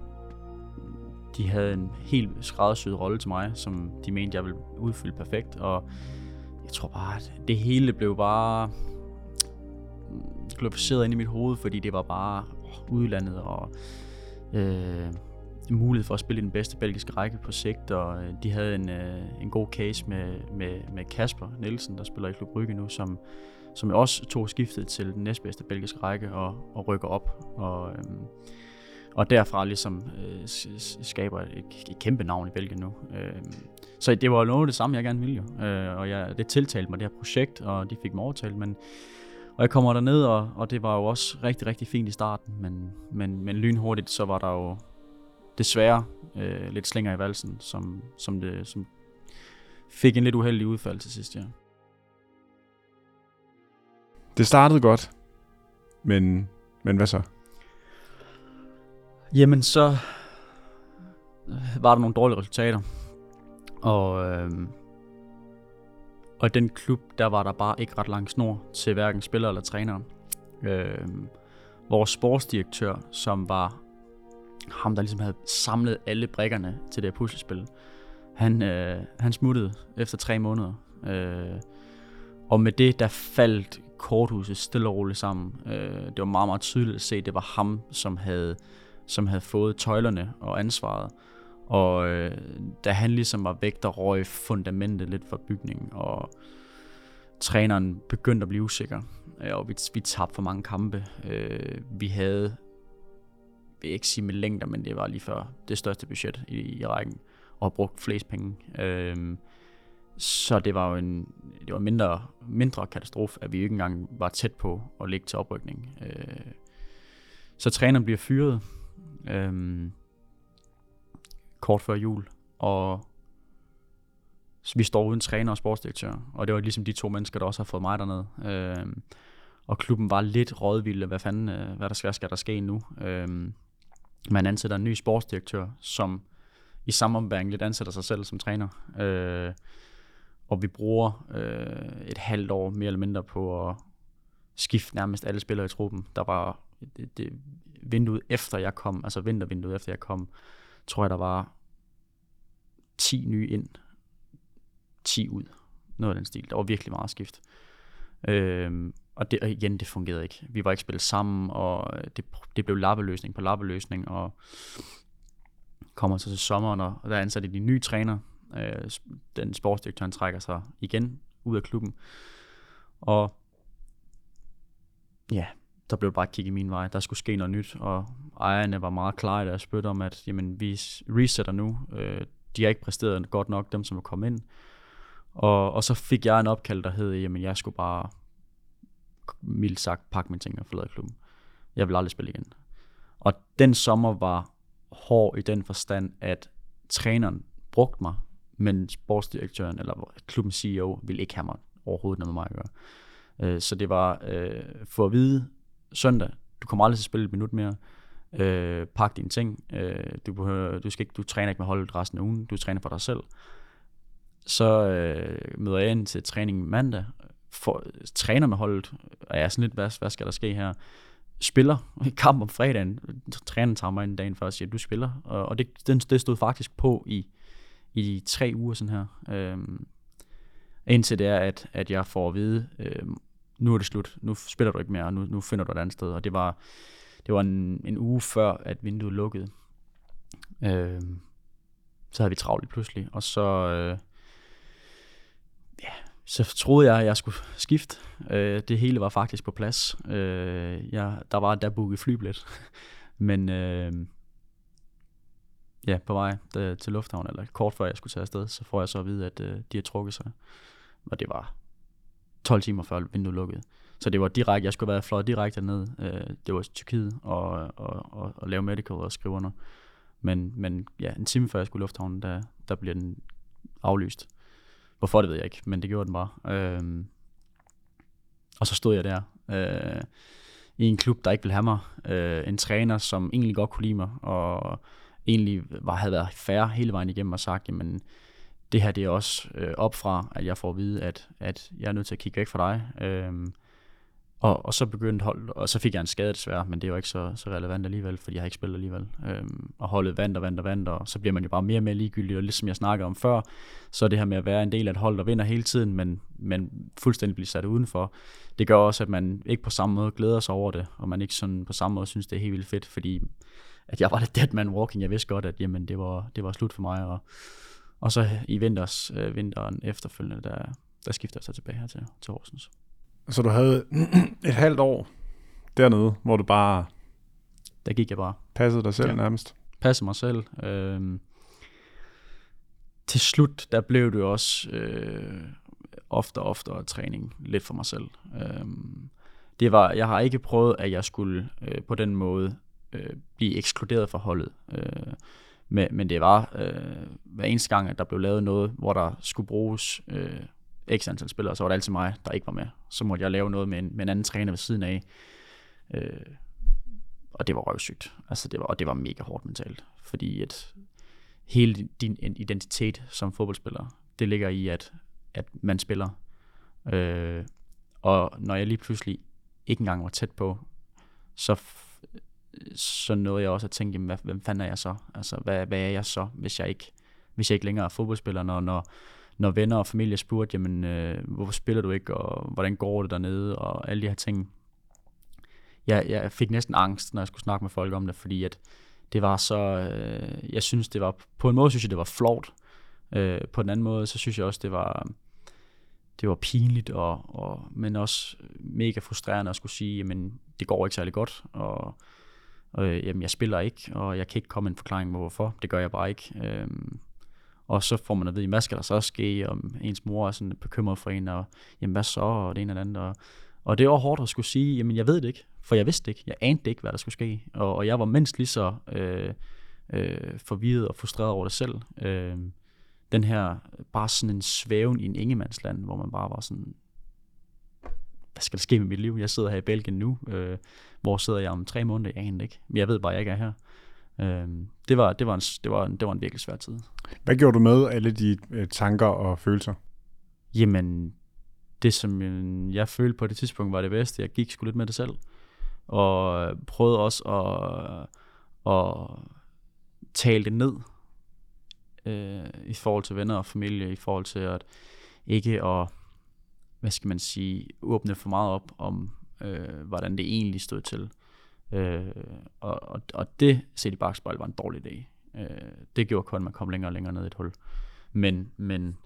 [1.36, 5.56] de havde en helt skræddersyet rolle til mig, som de mente, jeg ville udfylde perfekt.
[5.56, 5.84] Og
[6.64, 8.70] jeg tror bare, at det hele blev bare
[10.58, 12.44] glorificeret ind i mit hoved, fordi det var bare
[12.90, 13.70] udlandet og
[14.52, 15.12] øh,
[15.70, 18.74] mulighed for at spille i den bedste belgiske række på sigt, og øh, de havde
[18.74, 22.74] en, øh, en god case med, med, med Kasper Nielsen, der spiller i Klub Brygge
[22.74, 23.18] nu, som
[23.76, 27.54] som også tog skiftet til den næstbedste belgiske række og, og rykker op.
[27.56, 28.04] Og, øh,
[29.16, 30.48] og derfra ligesom øh,
[31.02, 32.94] skaber et, et kæmpe navn i Belgien nu.
[33.14, 33.42] Øh,
[34.00, 35.64] så det var noget af det samme, jeg gerne ville jo.
[35.64, 38.56] Øh, og jeg, det tiltalte mig, det her projekt, og de fik mig overtalt.
[38.56, 38.76] Men,
[39.56, 42.54] og jeg kommer derned, og, og det var jo også rigtig, rigtig fint i starten.
[42.60, 44.76] Men, men, men lynhurtigt, så var der jo
[45.58, 46.04] desværre
[46.36, 48.86] øh, lidt slinger i valsen, som, som, det, som
[49.90, 51.42] fik en lidt uheldig udfald til sidst, ja.
[54.36, 55.10] Det startede godt,
[56.02, 56.48] men,
[56.82, 57.22] men hvad så?
[59.34, 59.96] Jamen, så
[61.48, 62.80] øh, var der nogle dårlige resultater.
[63.82, 64.50] Og, øh,
[66.38, 69.48] og i den klub, der var der bare ikke ret lang snor til hverken spiller
[69.48, 70.00] eller træner.
[70.62, 70.98] Øh,
[71.90, 73.80] vores sportsdirektør, som var
[74.70, 77.66] ham, der ligesom havde samlet alle brikkerne til det her puslespil,
[78.36, 80.72] han, øh, han smuttede efter tre måneder.
[81.06, 81.60] Øh,
[82.50, 85.60] og med det, der faldt korthuset stille og roligt sammen.
[85.66, 88.56] Øh, det var meget, meget tydeligt at se, at det var ham, som havde,
[89.06, 91.12] som havde fået tøjlerne og ansvaret.
[91.66, 92.38] Og øh,
[92.84, 96.30] da han ligesom var væk, der røg fundamentet lidt for bygningen, og
[97.40, 99.02] træneren begyndte at blive usikker.
[99.40, 101.04] Øh, og vi, vi tabte for mange kampe.
[101.24, 102.56] Øh, vi havde,
[103.82, 106.86] vil ikke sige med længder, men det var lige før det største budget i, i
[106.86, 107.18] rækken,
[107.60, 108.56] og brugt flest penge.
[108.78, 109.36] Øh,
[110.16, 111.32] så det var jo en
[111.66, 115.38] det var mindre, mindre katastrofe, at vi ikke engang var tæt på at ligge til
[115.38, 115.98] oprykning.
[116.02, 116.52] Øh,
[117.58, 118.60] så træneren bliver fyret
[119.28, 119.92] øhm,
[121.60, 123.06] kort før jul, og
[124.76, 127.58] vi står uden træner og sportsdirektør, og det var ligesom de to mennesker, der også
[127.58, 128.26] har fået mig dernede.
[128.44, 129.02] Øhm,
[129.66, 132.80] og klubben var lidt rådvilde, hvad fanden, øh, hvad der skal, skal der ske nu.
[133.00, 133.54] Øhm,
[134.30, 136.22] man ansætter en ny sportsdirektør, som
[136.86, 138.68] i samme ombæring lidt ansætter sig selv som træner.
[139.00, 139.52] Øh,
[140.48, 143.76] og vi bruger øh, et halvt år mere eller mindre på at
[144.54, 146.06] skifte nærmest alle spillere i truppen.
[146.16, 146.60] Der var
[146.96, 147.32] det, det,
[147.92, 150.28] vinduet efter jeg kom, altså vintervinduet efter jeg kom,
[150.86, 151.52] tror jeg, der var
[152.98, 153.68] 10 nye ind,
[155.04, 155.44] 10 ud.
[155.96, 156.50] Noget af den stil.
[156.50, 157.40] Der var virkelig meget skift.
[158.28, 160.46] Øhm, og, det, og igen, det fungerede ikke.
[160.48, 162.24] Vi var ikke spillet sammen, og det,
[162.56, 164.36] det blev lappeløsning på lappeløsning, og
[165.94, 168.18] kommer så til sommeren, og der ansatte de nye træner.
[168.56, 168.90] Øh,
[169.36, 171.94] den sportsdirektør trækker sig igen ud af klubben.
[173.00, 173.36] Og
[175.32, 175.46] ja,
[175.90, 176.88] der blev bare kigget min vej.
[176.88, 178.06] Der skulle ske noget nyt, og
[178.40, 180.72] ejerne var meget klare i deres spyt om, at jamen, vi
[181.08, 181.78] resetter nu.
[181.92, 182.20] Øh,
[182.56, 184.40] de har ikke præsteret godt nok, dem som er kommet ind.
[185.32, 188.08] Og, og så fik jeg en opkald, der hed, jamen jeg skulle bare
[189.40, 191.16] mildt sagt pakke mine ting og forlade klubben.
[191.76, 192.44] Jeg vil aldrig spille igen.
[193.20, 194.50] Og den sommer var
[194.92, 196.50] hård i den forstand, at
[196.88, 198.14] træneren brugte mig,
[198.56, 203.54] men sportsdirektøren eller klubbens CEO ville ikke have mig overhovedet noget med mig at gøre.
[203.54, 205.48] Øh, så det var øh, for at vide
[205.96, 206.28] søndag,
[206.62, 207.74] du kommer aldrig til at spille et minut mere,
[208.32, 211.94] øh, pak dine ting, øh, du, behøver, du, skal ikke, du træner ikke med holdet
[211.94, 213.20] resten af ugen, du træner for dig selv.
[214.46, 217.04] Så øh, møder jeg ind til træning mandag,
[217.50, 217.82] for,
[218.14, 220.72] træner med holdet, og jeg er sådan lidt, hvad, hvad skal der ske her?
[221.40, 223.00] Spiller i kamp om fredagen,
[223.46, 226.20] træneren tager mig ind dagen før og siger, du spiller, og, og det, det, det
[226.20, 227.26] stod faktisk på i,
[227.94, 229.34] i tre uger sådan her.
[229.34, 229.58] Øh,
[230.86, 233.02] indtil det er, at, at jeg får at vide, øh,
[233.58, 235.92] nu er det slut, nu spiller du ikke mere, nu, nu finder du et andet
[235.92, 236.56] sted, og det var,
[237.26, 239.48] det var en, en uge før, at vinduet lukkede.
[240.64, 241.02] Øh,
[242.10, 243.98] så havde vi travlt pludselig, og så, øh,
[245.82, 245.92] ja,
[246.24, 247.96] så troede jeg, at jeg skulle skifte.
[248.30, 249.96] Øh, det hele var faktisk på plads.
[250.08, 252.46] Øh, jeg, der var der booket flybillet.
[253.18, 253.92] Men øh,
[255.86, 258.80] ja, på vej øh, til lufthavnen, eller kort før jeg skulle tage afsted, så får
[258.80, 260.30] jeg så at vide, at øh, de har trukket sig.
[261.10, 261.54] Og det var
[262.46, 263.62] 12 timer før vinduet lukkede.
[264.00, 265.86] Så det var direkte, jeg skulle være fløjet direkte ned.
[265.98, 269.50] Øh, det var til Tyrkiet og, og, og, og lave medical og skrive under.
[270.20, 273.18] Men, men ja, en time før jeg skulle i lufthavnen, der, der bliver den
[273.82, 274.28] aflyst.
[274.98, 276.54] Hvorfor, det ved jeg ikke, men det gjorde den bare.
[276.54, 277.06] Øhm,
[278.60, 280.02] og så stod jeg der øh,
[280.78, 281.78] i en klub, der ikke ville have mig.
[282.04, 284.80] Øh, en træner, som egentlig godt kunne lide mig, og
[285.26, 288.00] egentlig var, havde været færre hele vejen igennem og sagt, jamen,
[288.72, 291.70] det her det er også øh, op fra, at jeg får at vide, at, at
[291.78, 293.06] jeg er nødt til at kigge væk fra dig.
[293.06, 293.52] Øhm,
[294.40, 296.96] og, og så begyndte hold, og så fik jeg en skade desværre, men det var
[296.96, 299.06] ikke så, så relevant alligevel, fordi jeg har ikke spillet alligevel.
[299.26, 301.78] Øhm, og holdet vandt og vandt og vandt, og så bliver man jo bare mere
[301.78, 303.40] og mere ligegyldig, og ligesom jeg snakkede om før,
[303.90, 305.62] så er det her med at være en del af et hold, der vinder hele
[305.62, 308.12] tiden, men, men fuldstændig bliver sat udenfor,
[308.58, 311.22] det gør også, at man ikke på samme måde glæder sig over det, og man
[311.22, 313.22] ikke sådan på samme måde synes, det er helt vildt fedt, fordi
[313.88, 315.02] at jeg var lidt dead man walking.
[315.02, 317.18] Jeg vidste godt, at jamen, det, var, det var slut for mig, og,
[318.00, 320.72] og så i vinters, øh, vinteren efterfølgende, der,
[321.06, 322.70] der skifter jeg så tilbage her til, til Horsens.
[323.28, 323.84] Så du havde
[324.48, 325.08] et halvt år
[325.76, 326.86] dernede, hvor du bare...
[327.86, 328.34] Der gik jeg bare.
[328.54, 329.14] Passede dig selv ja.
[329.14, 329.54] nærmest?
[329.80, 330.44] Passede mig selv.
[330.62, 331.20] Øhm,
[333.06, 335.42] til slut, der blev det også øh,
[336.10, 338.04] ofte og oftere træning lidt for mig selv.
[338.42, 339.10] Øhm,
[339.60, 342.56] det var, jeg har ikke prøvet, at jeg skulle øh, på den måde
[342.92, 344.48] øh, blive ekskluderet fra holdet.
[344.72, 345.12] Øh,
[345.68, 349.14] men, men det var øh, hver eneste gang, at der blev lavet noget, hvor der
[349.20, 350.40] skulle bruges øh,
[350.98, 352.66] x antal spillere, så var det altid mig, der ikke var med.
[352.90, 355.02] Så måtte jeg lave noget med en, med en anden træner ved siden af.
[355.94, 356.26] Øh,
[357.32, 358.12] og det var røvsygt.
[358.28, 359.84] Altså, det var, og det var mega hårdt mentalt.
[360.02, 360.74] Fordi at
[361.44, 364.92] hele din identitet som fodboldspiller, det ligger i, at,
[365.34, 366.08] at man spiller.
[366.92, 367.44] Øh,
[368.02, 369.18] og når jeg lige pludselig
[369.66, 370.58] ikke engang var tæt på,
[371.34, 371.60] så,
[372.74, 374.94] så nåede jeg også at tænke, jamen, hvad, hvem fanden er jeg så?
[375.14, 376.92] Altså, hvad, hvad er jeg så, hvis jeg ikke,
[377.34, 378.86] hvis jeg ikke længere er fodboldspiller, når, når,
[379.38, 383.10] når venner og familie spurgte, jamen, øh, hvorfor spiller du ikke, og hvordan går det
[383.10, 384.52] dernede, og alle de her ting.
[385.86, 388.58] Jeg, jeg fik næsten angst, når jeg skulle snakke med folk om det, fordi at
[389.12, 392.04] det var så, øh, jeg synes det var, på en måde synes jeg det var
[392.04, 392.52] flot,
[393.12, 395.06] øh, på den anden måde, så synes jeg også det var,
[396.20, 400.86] det var pinligt, og, og, men også mega frustrerende at skulle sige, jamen det går
[400.86, 401.94] ikke særlig godt, og,
[402.78, 405.70] øh, jamen, jeg spiller ikke, og jeg kan ikke komme en forklaring på hvorfor, det
[405.70, 406.32] gør jeg bare ikke.
[406.44, 406.66] Øh,
[407.68, 410.30] og så får man at vide, hvad skal der så ske, om ens mor er
[410.30, 411.44] sådan bekymret for en, og
[411.80, 412.96] jamen hvad så, og det ene eller andet.
[412.96, 413.14] Og,
[413.64, 416.10] og det var hårdt at skulle sige, jamen jeg ved det ikke, for jeg vidste
[416.10, 417.44] ikke, jeg anede ikke, hvad der skulle ske.
[417.54, 419.34] Og, og jeg var mindst lige så øh,
[419.92, 421.74] øh, forvirret og frustreret over det selv.
[422.02, 422.36] Øh,
[423.12, 423.56] den her,
[423.92, 426.74] bare sådan en svæven i en ingemandsland, hvor man bare var sådan,
[428.36, 429.16] hvad skal der ske med mit liv?
[429.20, 430.18] Jeg sidder her i Belgien nu.
[430.28, 430.58] Øh,
[431.00, 432.12] hvor sidder jeg om tre måneder?
[432.16, 432.60] Jeg aner ikke.
[432.68, 433.52] Men jeg ved bare, at jeg ikke er her.
[434.20, 434.48] Øh,
[434.88, 436.78] det, var, det, var en, det, var en, det var en virkelig svær tid.
[437.24, 439.74] Hvad gjorde du med alle de øh, tanker og følelser?
[440.54, 441.14] Jamen,
[441.82, 442.22] det som
[442.72, 444.22] jeg følte på det tidspunkt var det bedste.
[444.22, 445.10] Jeg gik sgu lidt med det selv.
[445.86, 448.06] og prøvede også at,
[448.72, 449.10] at
[450.14, 450.72] tale det ned
[452.06, 454.64] øh, i forhold til venner og familie, i forhold til at
[455.26, 455.88] ikke at,
[456.80, 459.10] hvad skal man sige, åbne for meget op om,
[459.40, 461.08] øh, hvordan det egentlig stod til.
[461.72, 462.06] Øh,
[462.60, 465.04] og, og, og det, set i bagspejl, var en dårlig idé.
[465.40, 467.52] Øh, det gjorde kun, at man kom længere og længere ned i et hul.
[468.12, 468.96] Men, men,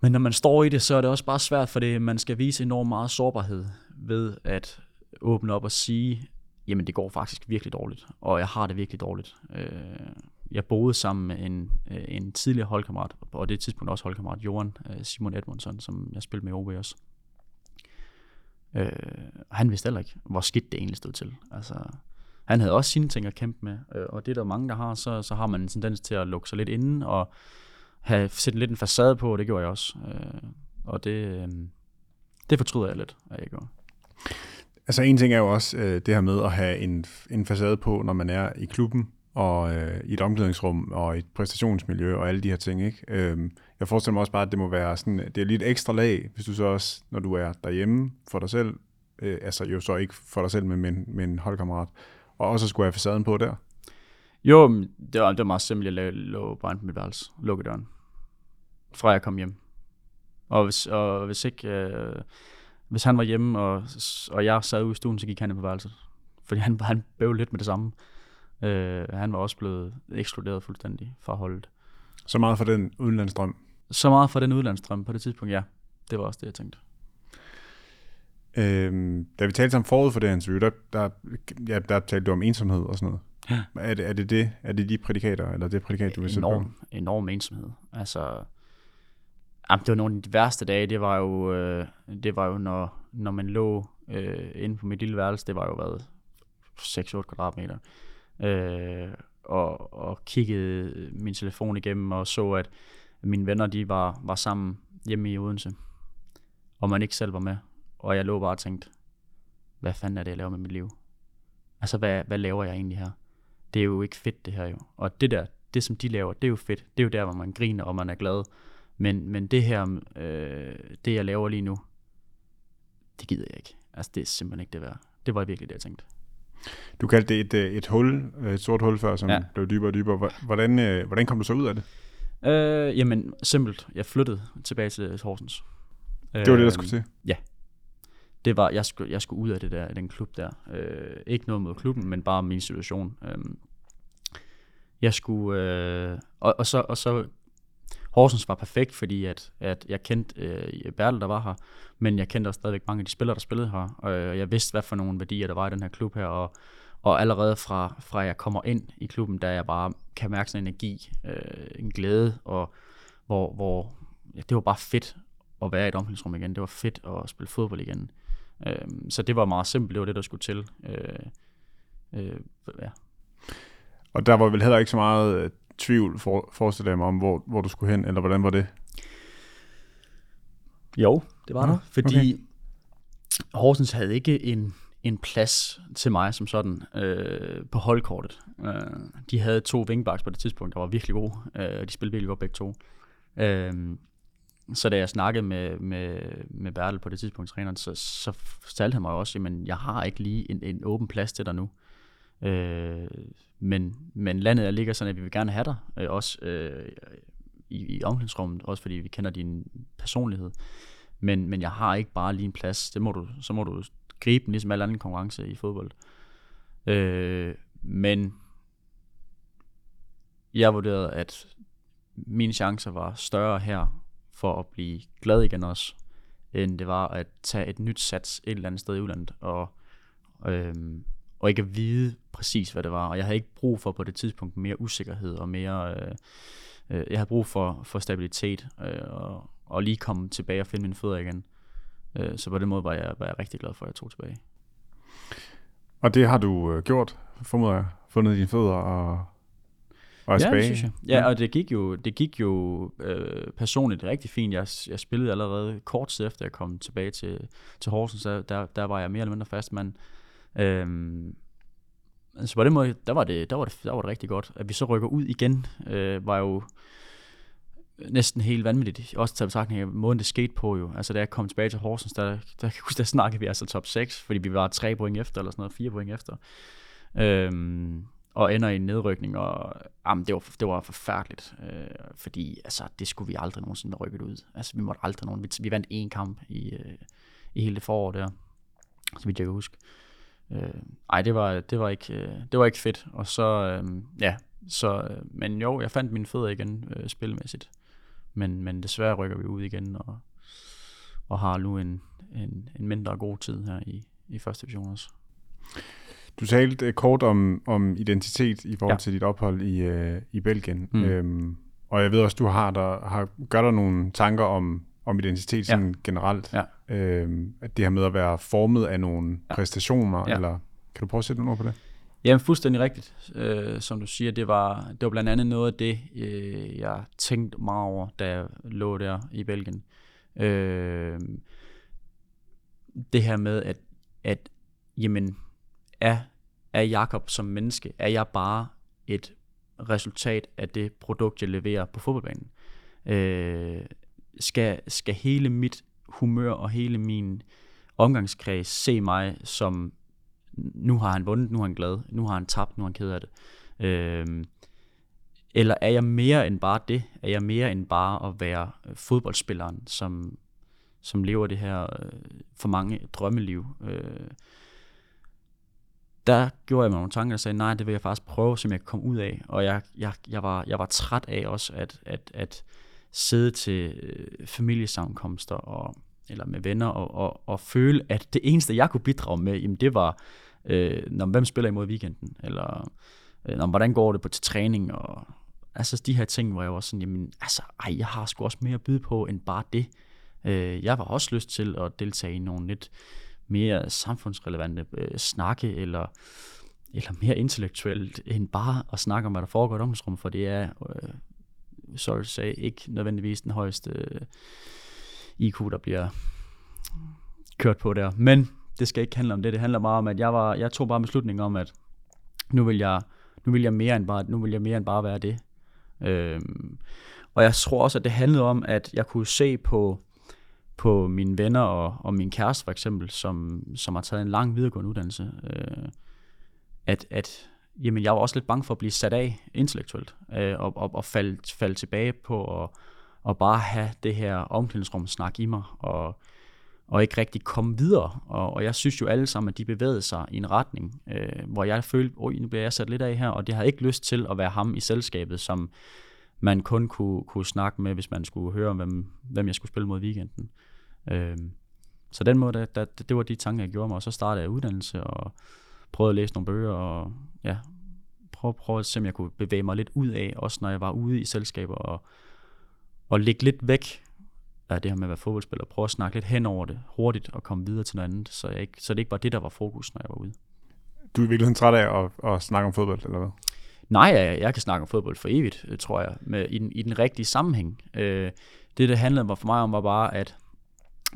[0.00, 2.18] men når man står i det, så er det også bare svært, for det, man
[2.18, 3.64] skal vise enormt meget sårbarhed
[3.96, 4.80] ved at
[5.20, 6.28] åbne op og sige,
[6.66, 9.36] jamen det går faktisk virkelig dårligt, og jeg har det virkelig dårligt.
[9.54, 9.68] Øh,
[10.54, 14.76] jeg boede sammen med en, øh, en tidligere holdkammerat, og det tidspunkt også holdkammerat, Johan
[14.90, 16.96] øh, Simon Edmundsson, som jeg spillede med i OB også.
[18.74, 18.90] Øh,
[19.50, 21.34] han vidste heller ikke, hvor skidt det egentlig stod til.
[21.50, 21.74] Altså,
[22.44, 24.74] han havde også sine ting at kæmpe med, øh, og det er der mange, der
[24.74, 27.32] har, så, så har man en tendens til at lukke sig lidt inde, og
[28.00, 29.98] have sætte lidt en facade på, og det gjorde jeg også.
[30.08, 30.50] Øh,
[30.84, 31.48] og det, øh,
[32.50, 33.66] det fortryder jeg lidt, at jeg gjorde.
[34.86, 37.76] Altså en ting er jo også øh, det her med at have en, en facade
[37.76, 42.28] på, når man er i klubben, og øh, i et omklædningsrum, og et præstationsmiljø, og
[42.28, 43.04] alle de her ting, ikke?
[43.08, 45.92] Øhm, jeg forestiller mig også bare, at det må være sådan, det er lidt ekstra
[45.92, 48.74] lag, hvis du så også, når du er derhjemme for dig selv,
[49.22, 51.88] øh, altså jo så ikke for dig selv, men med, med en holdkammerat,
[52.38, 53.54] og også skulle have facaden på der.
[54.44, 54.68] Jo,
[55.12, 55.98] det var, det var meget simpelt.
[55.98, 57.88] Jeg lå bare på mit værelse, lukkede døren,
[58.94, 59.54] fra jeg kom hjem.
[60.48, 62.14] Og hvis, og hvis ikke, øh,
[62.88, 63.82] hvis han var hjemme, og,
[64.30, 65.92] og jeg sad ude i stuen, så gik han ind på værelset.
[66.44, 67.92] Fordi han, han bøvede lidt med det samme.
[68.62, 71.68] Øh, han var også blevet ekskluderet fuldstændig fra holdet.
[72.26, 73.56] Så meget for den udenlandsdrøm?
[73.90, 75.62] Så meget for den udenlandsdrøm på det tidspunkt, ja.
[76.10, 76.78] Det var også det, jeg tænkte.
[78.56, 81.10] Øhm, da vi talte sammen forud for det interview, der, der,
[81.68, 83.20] ja, der talte du om ensomhed og sådan noget.
[83.50, 83.64] Ja.
[83.80, 84.50] Er, det, er, det det?
[84.62, 86.70] er det de prædikater, eller det prædikat, du vil sætte enorm, på?
[86.92, 87.68] Enorm ensomhed.
[87.92, 88.44] Altså,
[89.70, 91.86] jamen, det var nogle af de værste dage, det var jo, øh,
[92.22, 95.66] det var jo når, når man lå øh, inde på mit lille værelse, det var
[95.66, 96.04] jo været
[96.80, 97.78] 6-8 kvadratmeter,
[98.40, 99.08] øh,
[99.44, 102.70] og, og kiggede min telefon igennem og så, at
[103.22, 105.70] mine venner, de var, var sammen hjemme i Odense,
[106.80, 107.56] og man ikke selv var med.
[107.98, 108.88] Og jeg lå bare og tænkte,
[109.80, 110.90] hvad fanden er det, jeg laver med mit liv?
[111.80, 113.10] Altså, hvad, hvad laver jeg egentlig her?
[113.74, 114.76] Det er jo ikke fedt, det her jo.
[114.96, 116.86] Og det der, det som de laver, det er jo fedt.
[116.96, 118.44] Det er jo der, hvor man griner, og man er glad.
[118.96, 121.76] Men, men det her, øh, det jeg laver lige nu,
[123.20, 123.76] det gider jeg ikke.
[123.92, 125.00] Altså, det er simpelthen ikke det værd.
[125.26, 126.04] Det var virkelig det, jeg tænkte.
[127.00, 129.40] Du kaldte det et, øh, et hul, et sort hul før, som ja.
[129.54, 130.30] blev dybere og dybere.
[130.42, 131.84] Hvordan, øh, hvordan kom du så ud af det?
[132.46, 133.86] Øh, jamen, simpelt.
[133.94, 135.64] Jeg flyttede tilbage til Horsens.
[136.34, 137.02] Det var det, der skulle til?
[137.26, 137.34] Ja,
[138.44, 140.50] det var, jeg skulle, jeg skulle ud af det der, den klub der.
[140.72, 143.16] Øh, ikke noget mod klubben, men bare min situation.
[143.24, 143.44] Øh,
[145.02, 147.24] jeg skulle, øh, og, og, så, og så,
[148.14, 151.54] Horsens var perfekt, fordi at, at jeg kendte øh, Bertel, der var her,
[151.98, 154.50] men jeg kendte også stadigvæk mange af de spillere, der spillede her, og øh, jeg
[154.50, 156.52] vidste, hvad for nogle værdier, der var i den her klub her, og,
[157.02, 160.64] og allerede fra, fra jeg kommer ind i klubben, der jeg bare kan mærke sådan
[160.64, 162.74] en energi, øh, en glæde, og
[163.26, 163.92] hvor, hvor
[164.34, 165.16] ja, det var bare fedt
[165.62, 166.54] at være i et omklædningsrum igen.
[166.54, 168.10] Det var fedt at spille fodbold igen.
[168.66, 170.64] Øh, så det var meget simpelt, det var det, der skulle til.
[170.84, 171.26] Øh,
[172.12, 172.40] øh,
[172.82, 172.88] ja.
[174.12, 177.18] Og der var vel heller ikke så meget øh, tvivl, for, forestiller jeg mig, om
[177.18, 178.66] hvor, hvor du skulle hen, eller hvordan var det?
[180.96, 182.42] Jo, det var ja, der, fordi okay.
[183.54, 188.40] Horsens havde ikke en, en plads til mig som sådan øh, på holdkortet.
[188.64, 188.74] Øh,
[189.30, 191.32] de havde to wingbacks på det tidspunkt, der var virkelig gode.
[191.56, 192.74] Øh, de spillede virkelig godt begge to.
[193.36, 193.72] Øh,
[194.74, 198.32] så da jeg snakkede med, med, med Bertel på det tidspunkt, træneren, så, så
[198.62, 201.54] fortalte han mig også, at jeg har ikke lige en, en åben plads til dig
[201.54, 201.70] nu.
[202.44, 203.08] Øh,
[203.58, 206.92] men, men landet er ligger sådan, at vi vil gerne have dig, øh, også øh,
[207.70, 209.66] i, i omklædningsrummet, også fordi vi kender din
[209.98, 210.50] personlighed.
[211.20, 212.90] Men, men jeg har ikke bare lige en plads.
[212.90, 213.82] Det må du, så må du
[214.20, 215.90] gribe den, ligesom alle andre konkurrence i fodbold.
[216.86, 218.34] Øh, men
[220.54, 221.46] jeg vurderede, at
[222.16, 224.02] mine chancer var større her,
[224.32, 225.94] for at blive glad igen også,
[226.52, 229.68] end det var at tage et nyt sats et eller andet sted i udlandet, og,
[230.46, 231.04] øhm,
[231.44, 233.08] og ikke at vide præcis, hvad det var.
[233.08, 235.94] Og jeg havde ikke brug for på det tidspunkt mere usikkerhed og mere...
[235.94, 236.14] Øh,
[236.90, 240.82] øh, jeg havde brug for, for stabilitet, øh, og, og lige komme tilbage og finde
[240.82, 241.44] mine fødder igen.
[242.18, 244.10] Øh, så på den måde var jeg, var jeg rigtig glad for, at jeg tog
[244.10, 244.36] tilbage.
[246.00, 249.24] Og det har du øh, gjort, formoder jeg, fundet dine fødder og
[250.26, 250.90] og ja, det synes jeg.
[251.06, 254.54] Ja, og det gik jo, det gik jo øh, personligt rigtig fint.
[254.54, 257.48] Jeg, jeg spillede allerede kort tid efter, jeg kom tilbage til,
[257.80, 259.92] til Horsens, så der, der var jeg mere eller mindre fast mand.
[260.56, 261.36] Øhm,
[262.44, 264.52] så på den måde, der var, det, der, var det, der var det rigtig godt.
[264.56, 266.62] At vi så rykker ud igen, øh, var jo
[267.98, 269.14] næsten helt vanvittigt.
[269.16, 270.92] Også til betragtning af måden, det skete på jo.
[270.96, 273.86] Altså da jeg kom tilbage til Horsens, der, der, der, der snakkede vi altså top
[273.86, 276.36] 6, fordi vi var tre point efter, eller sådan noget, fire point efter.
[277.16, 279.72] Øhm, og ender i en nedrykning, og
[280.06, 281.86] jamen, det, var, det var forfærdeligt, øh,
[282.16, 284.44] fordi altså, det skulle vi aldrig nogensinde have rykket ud.
[284.54, 285.42] Altså, vi måtte aldrig nogen.
[285.42, 286.94] Vi, vi vandt én kamp i, øh,
[287.54, 288.28] i hele det forår der,
[289.18, 289.76] så vidt jeg kan huske.
[290.54, 290.70] Øh,
[291.10, 293.06] ej, det var, det, var ikke, øh, det var ikke fedt.
[293.12, 294.36] Og så, øh, ja,
[294.68, 297.70] så, øh, men jo, jeg fandt mine fødder igen øh, spilmæssigt.
[298.34, 300.18] Men, men desværre rykker vi ud igen, og,
[301.28, 302.00] og har nu en,
[302.34, 305.08] en, en mindre god tid her i, i første division også.
[306.40, 308.98] Du talte kort om, om identitet i forhold ja.
[308.98, 310.88] til dit ophold i, øh, i Belgien.
[310.92, 311.04] Mm.
[311.04, 311.56] Øhm,
[311.90, 315.66] og jeg ved også, du har der, har, gør der nogle tanker om, om identitet
[315.66, 315.94] sådan ja.
[316.04, 316.52] generelt.
[316.52, 316.94] Ja.
[316.94, 319.54] Øhm, at det her med at være formet af nogle ja.
[319.54, 320.34] præstationer, ja.
[320.34, 320.58] eller
[320.94, 321.74] kan du prøve at sætte nogle ord på det?
[322.24, 324.32] Jamen fuldstændig rigtigt, øh, som du siger.
[324.32, 328.28] Det var, det var blandt andet noget af det, øh, jeg tænkte meget over, da
[328.28, 329.84] jeg lå der i Belgien.
[330.36, 331.20] Øh,
[333.12, 333.76] det her med, at,
[334.24, 334.48] at
[334.96, 335.36] jamen,
[336.00, 336.18] er,
[336.72, 338.66] er Jakob som menneske, er jeg bare
[339.06, 339.32] et
[339.88, 342.50] resultat af det produkt, jeg leverer på fodboldbanen?
[343.06, 343.80] Øh,
[344.40, 347.42] skal, skal hele mit humør og hele min
[347.98, 349.92] omgangskreds se mig som,
[350.74, 352.94] nu har han vundet, nu er han glad, nu har han tabt, nu er han
[352.94, 353.30] ked af det.
[353.86, 354.44] Øh,
[355.54, 357.02] eller er jeg mere end bare det?
[357.22, 360.38] Er jeg mere end bare at være fodboldspilleren, som,
[361.00, 362.12] som lever det her øh,
[362.56, 363.66] for mange drømmeliv?
[363.80, 364.30] Øh,
[366.26, 368.70] der gjorde jeg mig nogle tanker og sagde, nej, det vil jeg faktisk prøve, som
[368.70, 369.42] jeg kan komme ud af.
[369.48, 372.64] Og jeg, jeg, jeg, var, jeg var træt af også, at, at, at
[373.14, 375.94] sidde til øh, familiesammenkomster og,
[376.28, 379.76] eller med venner og, og, og føle, at det eneste, jeg kunne bidrage med, jamen
[379.76, 380.18] det var,
[380.64, 382.92] øh, når, hvem spiller imod weekenden, eller
[383.48, 385.26] øh, når, hvordan går det på til træning, og
[385.74, 388.58] altså de her ting, hvor jeg var sådan, jamen altså, ej, jeg har sgu også
[388.60, 389.86] mere at byde på, end bare det.
[390.44, 392.90] Øh, jeg var også lyst til at deltage i nogle lidt
[393.48, 396.06] mere samfundsrelevante øh, snakke, eller,
[396.94, 400.48] eller mere intellektuelt, end bare at snakke om, hvad der foregår i omklædningsrummet, for det
[400.48, 401.08] er, øh,
[401.96, 404.20] Sol sagde, ikke nødvendigvis den højeste øh,
[405.38, 406.08] IQ, der bliver
[407.58, 408.10] kørt på der.
[408.16, 409.52] Men det skal ikke handle om det.
[409.52, 411.72] Det handler bare om, at jeg, var, jeg tog bare beslutningen om, at
[412.52, 413.00] nu vil jeg,
[413.44, 415.38] nu vil jeg mere end bare, nu vil jeg mere end bare være det.
[416.00, 416.78] Øhm,
[417.34, 419.98] og jeg tror også, at det handlede om, at jeg kunne se på
[420.76, 424.56] på mine venner og, og min kæreste for eksempel, som, som har taget en lang
[424.56, 425.88] videregående uddannelse, øh,
[426.86, 427.50] at, at
[427.82, 430.94] jamen, jeg var også lidt bange for at blive sat af intellektuelt, øh, og, og,
[430.94, 432.74] og falde, falde tilbage på og,
[433.22, 436.18] og bare have det her omklædningsrum snak i mig, og,
[436.88, 438.18] og ikke rigtig komme videre.
[438.26, 441.44] Og, og jeg synes jo alle sammen, at de bevægede sig i en retning, øh,
[441.46, 443.82] hvor jeg følte, oj, nu bliver jeg sat lidt af her, og det har ikke
[443.82, 445.70] lyst til at være ham i selskabet, som
[446.40, 449.88] man kun kunne, kunne snakke med, hvis man skulle høre, hvem, hvem jeg skulle spille
[449.88, 450.50] mod weekenden.
[451.10, 451.36] Øh,
[452.10, 454.42] så den måde, der, der, det var de tanker, jeg gjorde mig, og så startede
[454.42, 455.32] jeg uddannelse og
[455.94, 457.12] prøvede at læse nogle bøger, og
[457.44, 457.56] ja,
[458.32, 460.80] prøve, prøve at se, om jeg kunne bevæge mig lidt ud af, også når jeg
[460.80, 462.02] var ude i selskaber, og,
[463.08, 464.02] og ligge lidt væk
[464.68, 467.30] af det her med at være fodboldspiller, prøve at snakke lidt hen over det hurtigt,
[467.32, 469.38] og komme videre til noget andet, så, jeg ikke, så det ikke var det, der
[469.38, 470.32] var fokus, når jeg var ude.
[471.16, 473.30] Du er virkelig træt af at, at snakke om fodbold, eller hvad?
[473.88, 476.82] Nej, jeg, jeg kan snakke om fodbold for evigt, tror jeg, med, i, den, i
[476.82, 477.82] den rigtige sammenhæng.
[477.94, 478.30] Øh,
[478.76, 480.36] det, det handlede for mig om, var bare, at,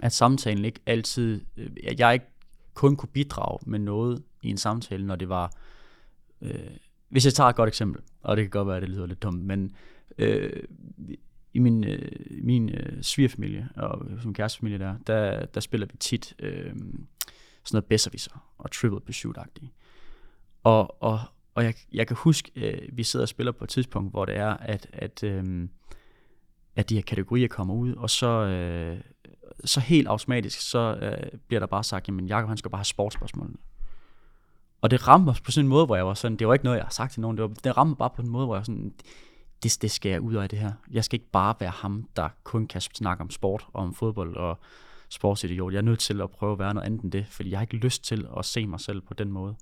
[0.02, 2.26] at samtalen ikke altid, øh, at jeg ikke
[2.74, 5.52] kun kunne bidrage med noget i en samtale, når det var,
[6.42, 6.76] øh,
[7.08, 9.22] hvis jeg tager et godt eksempel, og det kan godt være, at det lyder lidt
[9.22, 9.76] dumt, men
[10.18, 10.62] øh,
[11.54, 12.12] i min, øh,
[12.42, 16.74] min øh, svigerfamilie og som kærestefamilie der, der, der spiller vi tit øh,
[17.64, 19.72] sådan noget besserwisser og triple pursuit-agtigt.
[20.62, 21.20] Og, og,
[21.54, 24.36] og jeg, jeg kan huske, øh, vi sidder og spiller på et tidspunkt, hvor det
[24.36, 25.68] er, at, at, øh,
[26.76, 29.00] at de her kategorier kommer ud, og så, øh,
[29.64, 32.84] så helt automatisk, så øh, bliver der bare sagt, jamen Jacob, han skal bare have
[32.84, 33.56] sportsspørgsmålene.
[34.80, 36.64] Og det ramte mig på sådan en måde, hvor jeg var sådan, det var ikke
[36.64, 38.46] noget, jeg har sagt til nogen, det, var, det ramte mig bare på en måde,
[38.46, 38.94] hvor jeg var sådan,
[39.62, 40.72] det, det skal jeg ud af det her.
[40.90, 44.36] Jeg skal ikke bare være ham, der kun kan snakke om sport og om fodbold
[44.36, 44.58] og
[45.08, 45.72] sportsidiot.
[45.72, 47.62] Jeg er nødt til at prøve at være noget andet end det, fordi jeg har
[47.62, 49.54] ikke lyst til at se mig selv på den måde.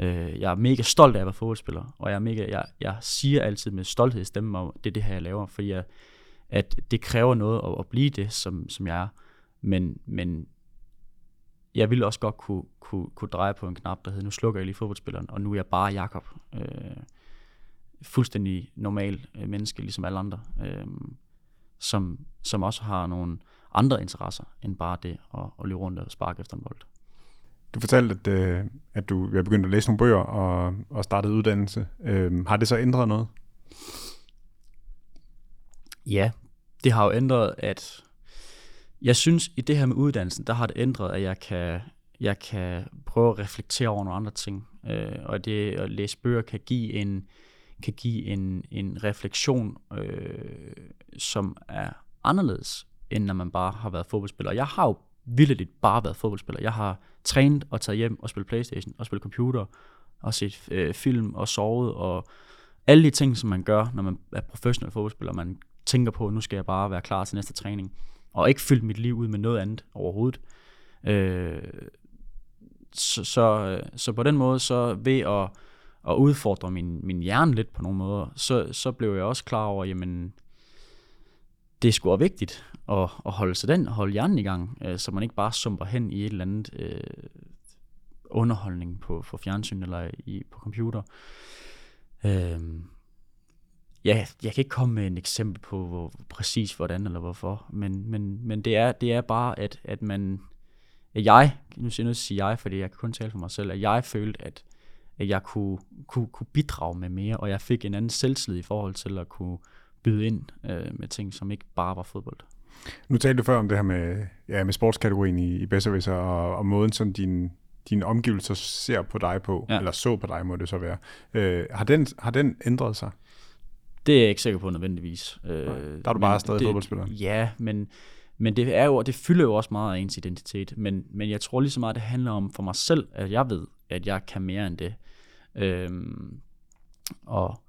[0.00, 2.96] Øh, jeg er mega stolt af at være fodboldspiller, og jeg, er mega, jeg, jeg
[3.00, 5.84] siger altid med stolthed i stemmen, at det er det her, jeg laver, fordi jeg,
[6.48, 9.08] at det kræver noget at, at blive det, som, som jeg er.
[9.60, 10.46] Men, men
[11.78, 14.60] jeg ville også godt kunne, kunne, kunne dreje på en knap, der hed, nu slukker
[14.60, 16.24] jeg lige fodboldspilleren, og nu er jeg bare Jakob.
[16.54, 16.96] Øh,
[18.02, 20.86] fuldstændig normal øh, menneske, ligesom alle andre, øh,
[21.78, 23.38] som, som også har nogle
[23.74, 26.78] andre interesser, end bare det at, at løbe rundt og sparke efter en bold.
[27.74, 28.64] Du fortalte, at, øh,
[28.94, 31.86] at du er begyndt at læse nogle bøger og, og startet uddannelse.
[32.04, 33.26] Øh, har det så ændret noget?
[36.06, 36.30] Ja,
[36.84, 38.04] det har jo ændret, at
[39.02, 41.80] jeg synes, i det her med uddannelsen, der har det ændret, at jeg kan,
[42.20, 44.68] jeg kan prøve at reflektere over nogle andre ting.
[44.86, 47.28] Øh, og det at læse bøger kan give en,
[47.82, 50.72] kan give en, en refleksion, øh,
[51.18, 51.90] som er
[52.24, 54.52] anderledes, end når man bare har været fodboldspiller.
[54.52, 56.62] Jeg har jo vildt bare været fodboldspiller.
[56.62, 59.64] Jeg har trænet og taget hjem og spillet Playstation og spillet computer
[60.22, 62.26] og set øh, film og sovet og
[62.86, 65.32] alle de ting, som man gør, når man er professionel fodboldspiller.
[65.32, 67.92] Man tænker på, at nu skal jeg bare være klar til næste træning.
[68.32, 70.40] Og ikke fylde mit liv ud med noget andet overhovedet.
[71.04, 71.62] Øh,
[72.92, 75.50] så, så, så på den måde, så ved at,
[76.08, 79.64] at udfordre min, min hjerne lidt på nogle måder, så, så blev jeg også klar
[79.64, 80.34] over, jamen,
[81.82, 85.10] det skulle være vigtigt at, at holde sig den, holde hjernen i gang, øh, så
[85.10, 87.00] man ikke bare sumper hen i et eller andet øh,
[88.24, 91.02] underholdning på, på fjernsyn eller i, på computer.
[92.24, 92.60] Øh,
[94.08, 98.10] ja, jeg kan ikke komme med et eksempel på hvor, præcis hvordan eller hvorfor, men,
[98.10, 100.40] men, men det, er, det er bare, at, at man,
[101.14, 103.72] at jeg, nu siger jeg sige jeg, fordi jeg kan kun tale for mig selv,
[103.72, 104.62] at jeg følte, at,
[105.18, 108.62] at jeg kunne, kunne, kunne bidrage med mere, og jeg fik en anden selvtillid i
[108.62, 109.58] forhold til at kunne
[110.02, 112.38] byde ind øh, med ting, som ikke bare var fodbold.
[113.08, 116.56] Nu talte du før om det her med, ja, med sportskategorien i, i Besserwisser, og,
[116.56, 117.52] og måden, som din,
[117.90, 119.78] dine omgivelser ser på dig på, ja.
[119.78, 120.96] eller så på dig, må det så være.
[121.34, 123.10] Øh, har, den, har den ændret sig?
[124.06, 125.38] Det er jeg ikke sikker på nødvendigvis.
[125.44, 127.06] Øh, der er du bare stadig fodboldspiller.
[127.06, 127.88] Ja, men,
[128.38, 130.74] men det, er jo, det fylder jo også meget af ens identitet.
[130.76, 133.50] Men, men jeg tror lige så meget, det handler om for mig selv, at jeg
[133.50, 134.94] ved, at jeg kan mere end det.
[135.54, 136.40] Øhm,
[137.26, 137.60] og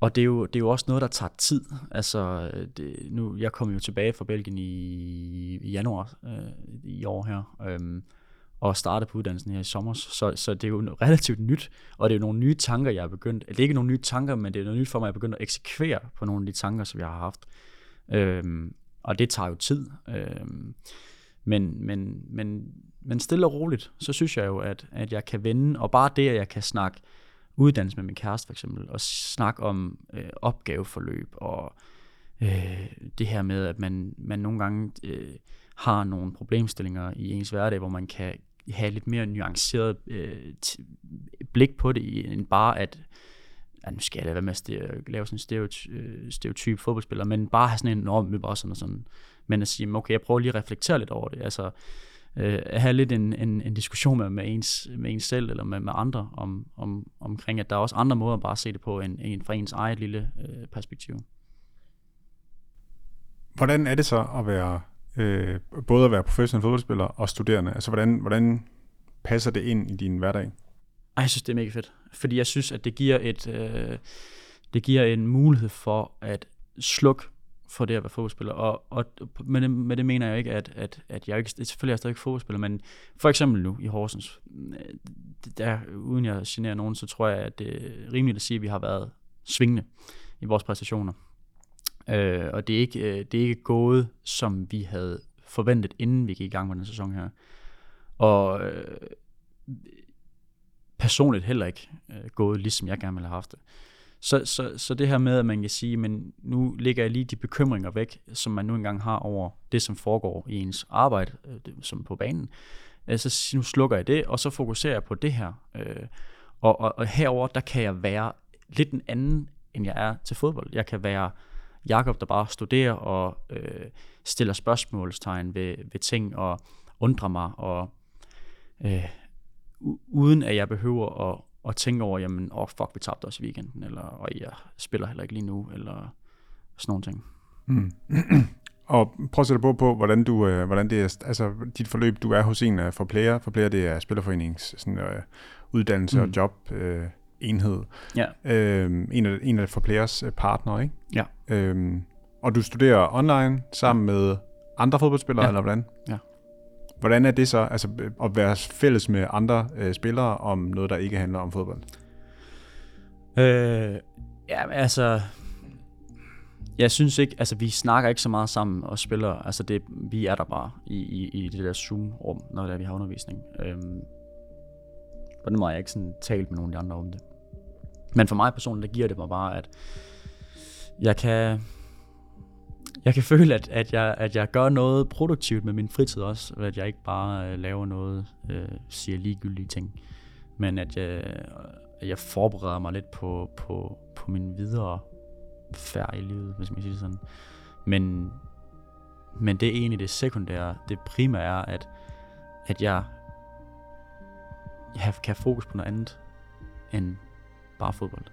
[0.00, 1.64] og det er, jo, det er jo også noget, der tager tid.
[1.90, 6.52] Altså, det, nu, jeg kom jo tilbage fra Belgien i, i januar øh,
[6.84, 8.02] i år her, øh,
[8.60, 12.10] og startede på uddannelsen her i sommer, så, så det er jo relativt nyt, og
[12.10, 14.34] det er jo nogle nye tanker, jeg er begyndt, det er ikke nogle nye tanker,
[14.34, 16.42] men det er noget nyt for mig, at jeg er begyndt at eksekvere på nogle
[16.42, 17.46] af de tanker, som jeg har haft.
[18.12, 19.86] Øhm, og det tager jo tid.
[20.08, 20.74] Øhm,
[21.44, 25.44] men, men, men, men stille og roligt, så synes jeg jo, at, at jeg kan
[25.44, 27.00] vende, og bare det, at jeg kan snakke
[27.56, 31.74] uddannelse med min kæreste for eksempel, og snakke om øh, opgaveforløb, og
[32.40, 32.86] øh,
[33.18, 35.34] det her med, at man, man nogle gange øh,
[35.76, 38.34] har nogle problemstillinger i ens hverdag, hvor man kan
[38.70, 40.54] have lidt mere nuanceret øh,
[41.52, 42.98] blik på det, end bare at,
[43.86, 47.24] ja, nu skal jeg da være med at lave sådan en stereotyp, øh, stereotyp fodboldspiller,
[47.24, 49.06] men bare have sådan en norm og sådan og sådan.
[49.46, 51.42] Men at sige, okay, jeg prøver lige at reflektere lidt over det.
[51.42, 51.70] Altså,
[52.36, 55.80] øh, have lidt en, en, en diskussion med, med, ens, med ens selv eller med,
[55.80, 58.80] med andre om, om, omkring, at der er også andre måder at bare se det
[58.80, 61.16] på, end, end fra ens eget lille øh, perspektiv.
[63.54, 64.80] Hvordan er det så at være
[65.16, 67.72] øh, både at være professionel fodboldspiller og studerende?
[67.74, 68.66] Altså, hvordan, hvordan
[69.24, 70.42] passer det ind i din hverdag?
[71.16, 71.92] Ej, jeg synes, det er mega fedt.
[72.12, 73.48] Fordi jeg synes, at det giver et...
[73.48, 73.98] Øh,
[74.74, 76.46] det giver en mulighed for at
[76.78, 77.24] slukke
[77.68, 78.52] for det at være fodboldspiller.
[78.52, 79.04] Og, og
[79.44, 81.98] med, det, med det mener jeg ikke, at, at, at jeg ikke, selvfølgelig er jeg
[81.98, 82.80] stadig fodboldspiller, men
[83.16, 84.94] for eksempel nu i Horsens, øh,
[85.58, 88.62] der, uden jeg generer nogen, så tror jeg, at det er rimeligt at sige, at
[88.62, 89.10] vi har været
[89.44, 89.84] svingende
[90.40, 91.12] i vores præstationer.
[92.08, 96.26] Øh, og det er, ikke, øh, det er ikke gået, som vi havde forventet, inden
[96.26, 97.28] vi gik i gang med den sæson her.
[98.18, 98.96] Og øh,
[100.98, 103.58] personligt heller ikke øh, gået, ligesom jeg gerne ville have haft det.
[104.20, 107.24] Så, så, så det her med, at man kan sige, men nu lægger jeg lige
[107.24, 111.32] de bekymringer væk, som man nu engang har over det, som foregår i ens arbejde,
[111.44, 112.48] øh, som på banen.
[113.08, 115.52] Øh, så nu slukker jeg det, og så fokuserer jeg på det her.
[115.74, 116.06] Øh,
[116.60, 118.32] og, og, og herover der kan jeg være
[118.68, 120.68] lidt en anden, end jeg er til fodbold.
[120.72, 121.30] Jeg kan være
[121.88, 123.86] Jakob, der bare studerer og øh,
[124.24, 126.60] stiller spørgsmålstegn ved, ved ting og
[127.00, 127.90] undrer mig, og
[128.84, 129.04] øh,
[130.08, 133.40] uden at jeg behøver at og tænke over, jamen, åh, oh, fuck, vi tabte os
[133.40, 136.14] i weekenden, eller, og jeg spiller heller ikke lige nu, eller
[136.76, 137.24] sådan nogle ting.
[137.66, 137.92] Mm.
[138.96, 142.22] og prøv at sætte på på, hvordan, du, øh, hvordan det er, altså dit forløb,
[142.22, 145.22] du er hos en for player, for player det er Spillerforeningens sådan, uh,
[145.72, 146.22] uddannelse mm.
[146.22, 146.76] og job uh,
[147.40, 147.78] enhed.
[148.16, 148.26] Ja.
[148.44, 150.94] Uh, en, af, en af for players uh, partner, ikke?
[151.14, 151.72] Ja.
[151.72, 151.96] Uh,
[152.42, 154.36] og du studerer online sammen med
[154.78, 155.50] andre fodboldspillere, ja.
[155.50, 155.84] eller hvordan?
[156.08, 156.16] Ja.
[157.00, 157.88] Hvordan er det så, altså
[158.22, 161.82] at være fælles med andre øh, spillere om noget, der ikke handler om fodbold?
[163.38, 164.00] Øh,
[164.48, 165.20] ja, altså,
[166.78, 170.26] jeg synes ikke, altså vi snakker ikke så meget sammen og spiller, altså det, vi
[170.26, 173.40] er der bare i, i, i det der Zoom-rum, når det er, vi har undervisning.
[173.60, 174.00] Øhm,
[175.46, 177.20] på den måde har jeg ikke sådan talt med nogen af de andre om det.
[178.14, 179.68] Men for mig personligt, der giver det mig bare, at
[181.00, 181.60] jeg kan,
[183.04, 186.54] jeg kan føle, at, at, jeg, at jeg gør noget produktivt med min fritid også,
[186.54, 190.00] at jeg ikke bare øh, laver noget, øh, siger ligegyldige ting,
[190.58, 191.06] men at jeg,
[192.00, 194.98] at jeg forbereder mig lidt på, på, på min videre
[195.74, 197.18] færd i livet, hvis man siger det sådan.
[197.84, 198.32] Men,
[199.40, 200.74] men det er egentlig det sekundære.
[200.88, 201.88] Det primære er, at,
[202.66, 203.04] at jeg,
[204.96, 206.18] jeg kan have fokus på noget andet
[206.92, 207.16] end
[207.78, 208.24] bare fodbold.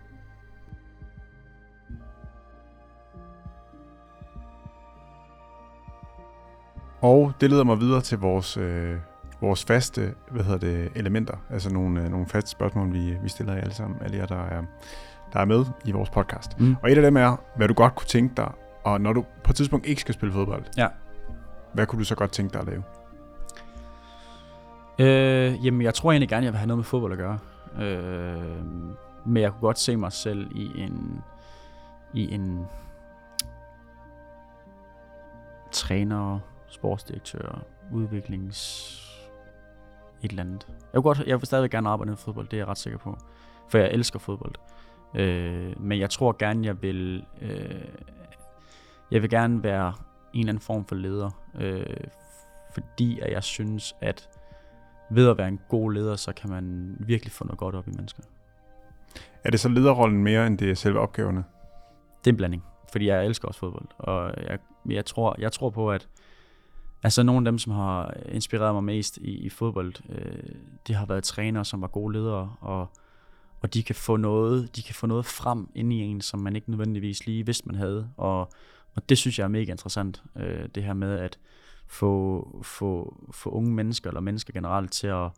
[7.02, 8.98] Og det leder mig videre til vores, øh,
[9.42, 13.54] vores faste hvad hedder det, elementer, altså nogle, øh, nogle faste spørgsmål, vi, vi stiller
[13.54, 14.64] jer alle sammen, alle jer, der er,
[15.34, 16.60] der er med i vores podcast.
[16.60, 16.76] Mm.
[16.84, 18.52] Og et af dem er, hvad du godt kunne tænke dig,
[18.84, 20.88] og når du på et tidspunkt ikke skal spille fodbold, Ja.
[21.74, 22.84] hvad kunne du så godt tænke dig at lave?
[25.00, 27.40] Øh, jamen, jeg tror egentlig gerne, jeg vil have noget med fodbold at gøre.
[27.82, 28.66] Øh,
[29.26, 31.24] men jeg kunne godt se mig selv i en
[32.14, 32.66] i en
[35.72, 39.00] træner, sportsdirektør, udviklings
[40.24, 40.68] et eller andet.
[40.70, 43.00] Jeg kunne godt, jeg vil stadig gerne arbejde med fodbold, det er jeg ret sikker
[43.00, 43.18] på.
[43.70, 44.56] For jeg elsker fodbold.
[45.16, 47.86] Øh, men jeg tror gerne, jeg vil øh,
[49.12, 49.94] jeg vil gerne være
[50.34, 51.30] en eller anden form for leder.
[51.60, 51.86] Øh,
[52.74, 54.30] fordi at jeg synes, at
[55.12, 57.92] ved at være en god leder, så kan man virkelig få noget godt op i
[57.92, 58.24] mennesker.
[59.44, 61.44] Er det så lederrollen mere, end det er selve opgaverne?
[62.20, 65.70] Det er en blanding, fordi jeg elsker også fodbold, og jeg, jeg, tror, jeg tror
[65.70, 66.08] på, at
[67.04, 70.56] altså nogle af dem, som har inspireret mig mest i, i fodbold, øh,
[70.88, 72.88] det har været trænere, som var gode ledere, og,
[73.62, 76.56] og de kan få noget, de kan få noget frem ind i en, som man
[76.56, 78.40] ikke nødvendigvis lige vidste, man havde, og,
[78.96, 81.40] og det synes jeg er mega interessant, øh, det her med at
[81.94, 85.32] få, få, få unge mennesker, eller mennesker generelt, til at,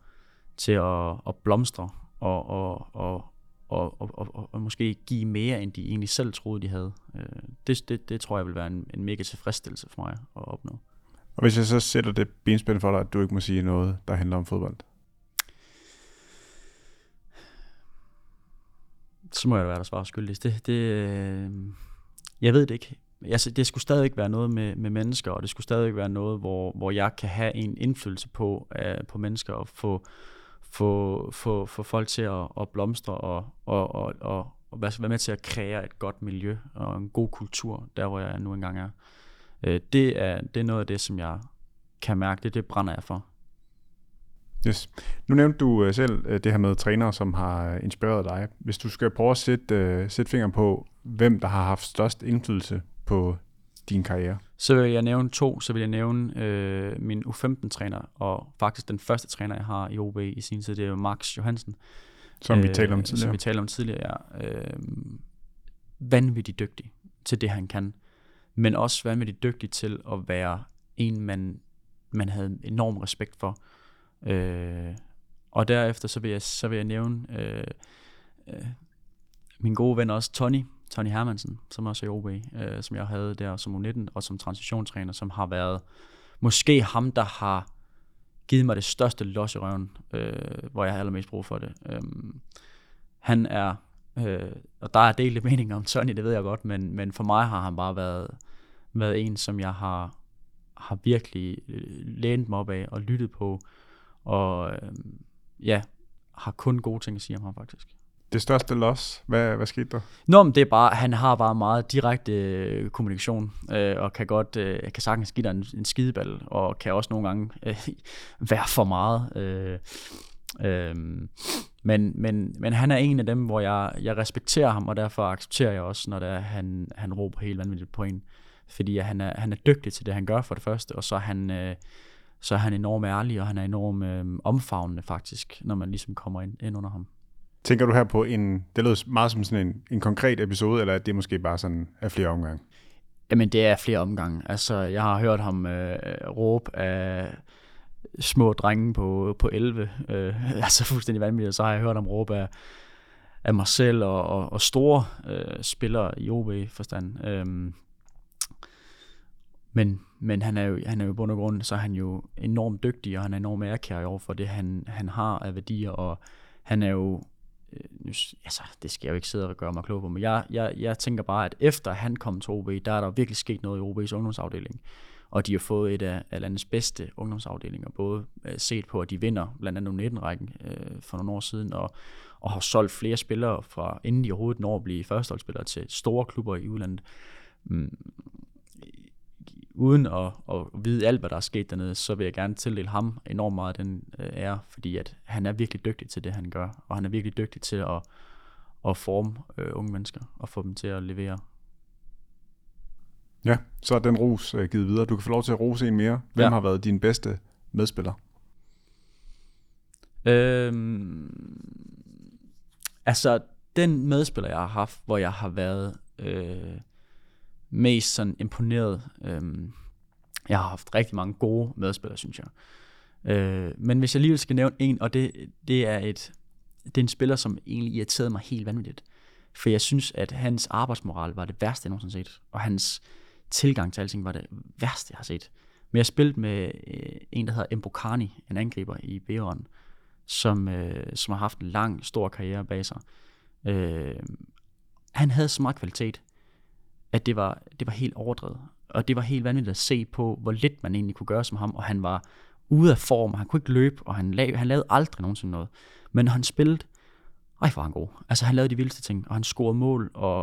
[0.56, 1.88] til at, at blomstre,
[2.20, 3.24] og, og, og,
[3.68, 6.92] og, og, og, og måske give mere, end de egentlig selv troede, de havde.
[7.14, 7.22] Øh,
[7.66, 10.78] det, det, det tror jeg vil være en, en mega tilfredsstillelse for mig at opnå.
[11.36, 13.98] Og hvis jeg så sætter det benspænd for dig, at du ikke må sige noget,
[14.08, 14.76] der handler om fodbold?
[19.32, 20.42] Så må jeg da være der svar skyldig.
[20.42, 21.50] Det, det, øh,
[22.40, 22.96] jeg ved det ikke.
[23.24, 26.40] Altså, det skulle stadig være noget med, med mennesker, og det skulle stadig være noget,
[26.40, 30.06] hvor, hvor jeg kan have en indflydelse på, uh, på mennesker og få,
[30.62, 35.18] få, få, få folk til at, at blomstre og, og, og, og, og være med
[35.18, 38.78] til at kreere et godt miljø og en god kultur, der hvor jeg nu engang
[38.78, 38.88] er.
[39.66, 41.38] Uh, det, er det er noget af det, som jeg
[42.00, 43.24] kan mærke, det, det brænder jeg for.
[44.68, 44.90] Yes.
[45.26, 48.48] Nu nævnte du øh, selv det her med trænere, som har inspireret dig.
[48.58, 52.22] Hvis du skal prøve at sætte, uh, sætte fingeren på, hvem der har haft størst
[52.22, 53.36] indflydelse på
[53.88, 54.38] din karriere?
[54.56, 55.60] Så vil jeg nævne to.
[55.60, 59.98] Så vil jeg nævne øh, min U15-træner, og faktisk den første træner, jeg har i
[59.98, 61.76] OB i sin tid, det er jo Max Johansen.
[62.42, 63.26] Som vi talte om tidligere.
[63.26, 64.48] Som vi talte om tidligere, ja.
[64.48, 64.72] Øh,
[65.98, 66.92] vanvittigt dygtig
[67.24, 67.94] til det, han kan.
[68.54, 70.64] Men også vanvittigt dygtig til at være
[70.96, 71.60] en, man,
[72.10, 73.58] man havde enorm respekt for.
[74.26, 74.96] Øh,
[75.50, 77.64] og derefter så vil jeg, så vil jeg nævne øh,
[78.48, 78.66] øh,
[79.58, 83.06] min gode ven også, Tony, Tony Hermansen, som også er i OB, øh, som jeg
[83.06, 85.80] havde der som U19, og som transitionstræner, som har været
[86.40, 87.68] måske ham, der har
[88.48, 90.32] givet mig det største los i røven, øh,
[90.72, 91.72] hvor jeg har allermest brug for det.
[91.86, 92.00] Øh,
[93.18, 93.74] han er,
[94.18, 97.24] øh, og der er delte meninger om Tony, det ved jeg godt, men, men for
[97.24, 98.30] mig har han bare været,
[98.92, 100.16] været en, som jeg har,
[100.76, 103.60] har virkelig øh, lænet mig op af og lyttet på,
[104.24, 104.92] og øh,
[105.60, 105.82] ja,
[106.32, 107.95] har kun gode ting at sige om ham faktisk.
[108.32, 110.00] Det største loss, hvad, hvad skete der?
[110.26, 114.26] Nå, men det er bare, han har bare meget direkte øh, kommunikation, øh, og kan
[114.26, 117.88] godt, øh, kan sagtens give dig en, en skideball, og kan også nogle gange øh,
[118.50, 119.36] være for meget.
[119.36, 119.78] Øh,
[120.60, 120.94] øh,
[121.82, 125.22] men, men, men han er en af dem, hvor jeg, jeg respekterer ham, og derfor
[125.22, 128.22] accepterer jeg også, når det er, han, han råber helt vanvittigt på en.
[128.68, 131.14] Fordi han er, han er dygtig til det, han gør for det første, og så
[131.14, 131.76] er han, øh,
[132.40, 136.14] så er han enormt ærlig, og han er enormt øh, omfavnende faktisk, når man ligesom
[136.14, 137.06] kommer ind, ind under ham.
[137.66, 140.94] Tænker du her på en, det lyder meget som sådan en, en konkret episode, eller
[140.94, 142.62] er det måske bare sådan af flere omgange?
[143.30, 144.42] Jamen, det er flere omgange.
[144.46, 147.34] Altså, jeg har hørt ham øh, råbe af
[148.20, 149.90] små drenge på, på 11.
[150.08, 151.54] Øh, altså fuldstændig vanvittigt.
[151.54, 152.48] Så har jeg hørt ham råbe af,
[153.44, 157.26] af mig selv og, og, og store øh, spillere i OB-forstand.
[157.26, 157.74] Øhm,
[159.72, 161.92] men, men han er jo, han er jo i bund og grund, så er han
[161.92, 165.54] jo enormt dygtig, og han er enormt ærkær over for det, han, han har af
[165.54, 166.18] værdier, og
[166.62, 167.22] han er jo
[167.76, 168.12] Øh, nu,
[168.44, 170.74] altså, det skal jeg jo ikke sidde og gøre mig klog på, men jeg, jeg,
[170.76, 173.78] jeg tænker bare, at efter han kom til OB, der er der virkelig sket noget
[173.78, 174.80] i OB's ungdomsafdeling.
[175.30, 179.10] Og de har fået et af, af landets bedste ungdomsafdelinger, både øh, set på, at
[179.10, 181.90] de vinder blandt andet 19-rækken øh, for nogle år siden, og,
[182.40, 186.24] og har solgt flere spillere fra inden de overhovedet når at blive førsteholdsspillere til store
[186.24, 187.02] klubber i udlandet.
[187.64, 187.96] Mm,
[189.76, 192.88] uden at, at vide alt, hvad der er sket dernede, så vil jeg gerne tildele
[192.88, 196.50] ham enormt meget den øh, ære, fordi at han er virkelig dygtig til det, han
[196.50, 198.02] gør, og han er virkelig dygtig til at,
[198.88, 201.38] at forme øh, unge mennesker og få dem til at levere
[203.44, 205.04] Ja, så er den ros øh, givet videre.
[205.04, 206.20] Du kan få lov til at rose en mere.
[206.34, 206.50] Hvem Ja.
[206.50, 207.38] har været din bedste
[207.72, 208.12] medspiller?
[210.24, 211.30] Øhm,
[213.06, 213.40] altså,
[213.76, 216.80] den medspiller, jeg har haft, hvor jeg har været øh,
[217.70, 219.02] mest sådan imponeret.
[219.24, 219.42] Øh,
[220.48, 222.46] jeg har haft rigtig mange gode medspillere, synes jeg.
[223.32, 226.32] Øh, men hvis jeg alligevel skal nævne en, og det, det er et
[226.86, 229.04] det er en spiller, som egentlig irriterede mig helt vanvittigt.
[229.56, 232.40] For jeg synes, at hans arbejdsmoral var det værste, jeg nogensinde set.
[232.52, 233.02] Og hans
[233.50, 234.46] tilgang til alting var det
[234.80, 235.50] værste, jeg har set.
[235.90, 239.66] Men jeg spillede med øh, en, der hedder Embokani, en angriber i Bæren,
[240.26, 243.00] som, øh, som har haft en lang, stor karriere bag sig.
[243.66, 244.20] Øh,
[245.12, 246.22] han havde så meget kvalitet,
[247.12, 248.58] at det var, det var helt overdrevet.
[248.88, 251.58] Og det var helt vanvittigt at se på, hvor lidt man egentlig kunne gøre som
[251.58, 252.24] ham, og han var
[252.68, 255.50] ude af form, og han kunne ikke løbe, og han, lavede, han lavede aldrig nogensinde
[255.50, 255.68] noget.
[256.12, 256.78] Men når han spillede,
[257.62, 258.08] ej, hvor var han god.
[258.28, 260.42] Altså, han lavede de vildeste ting, og han scorede mål, og,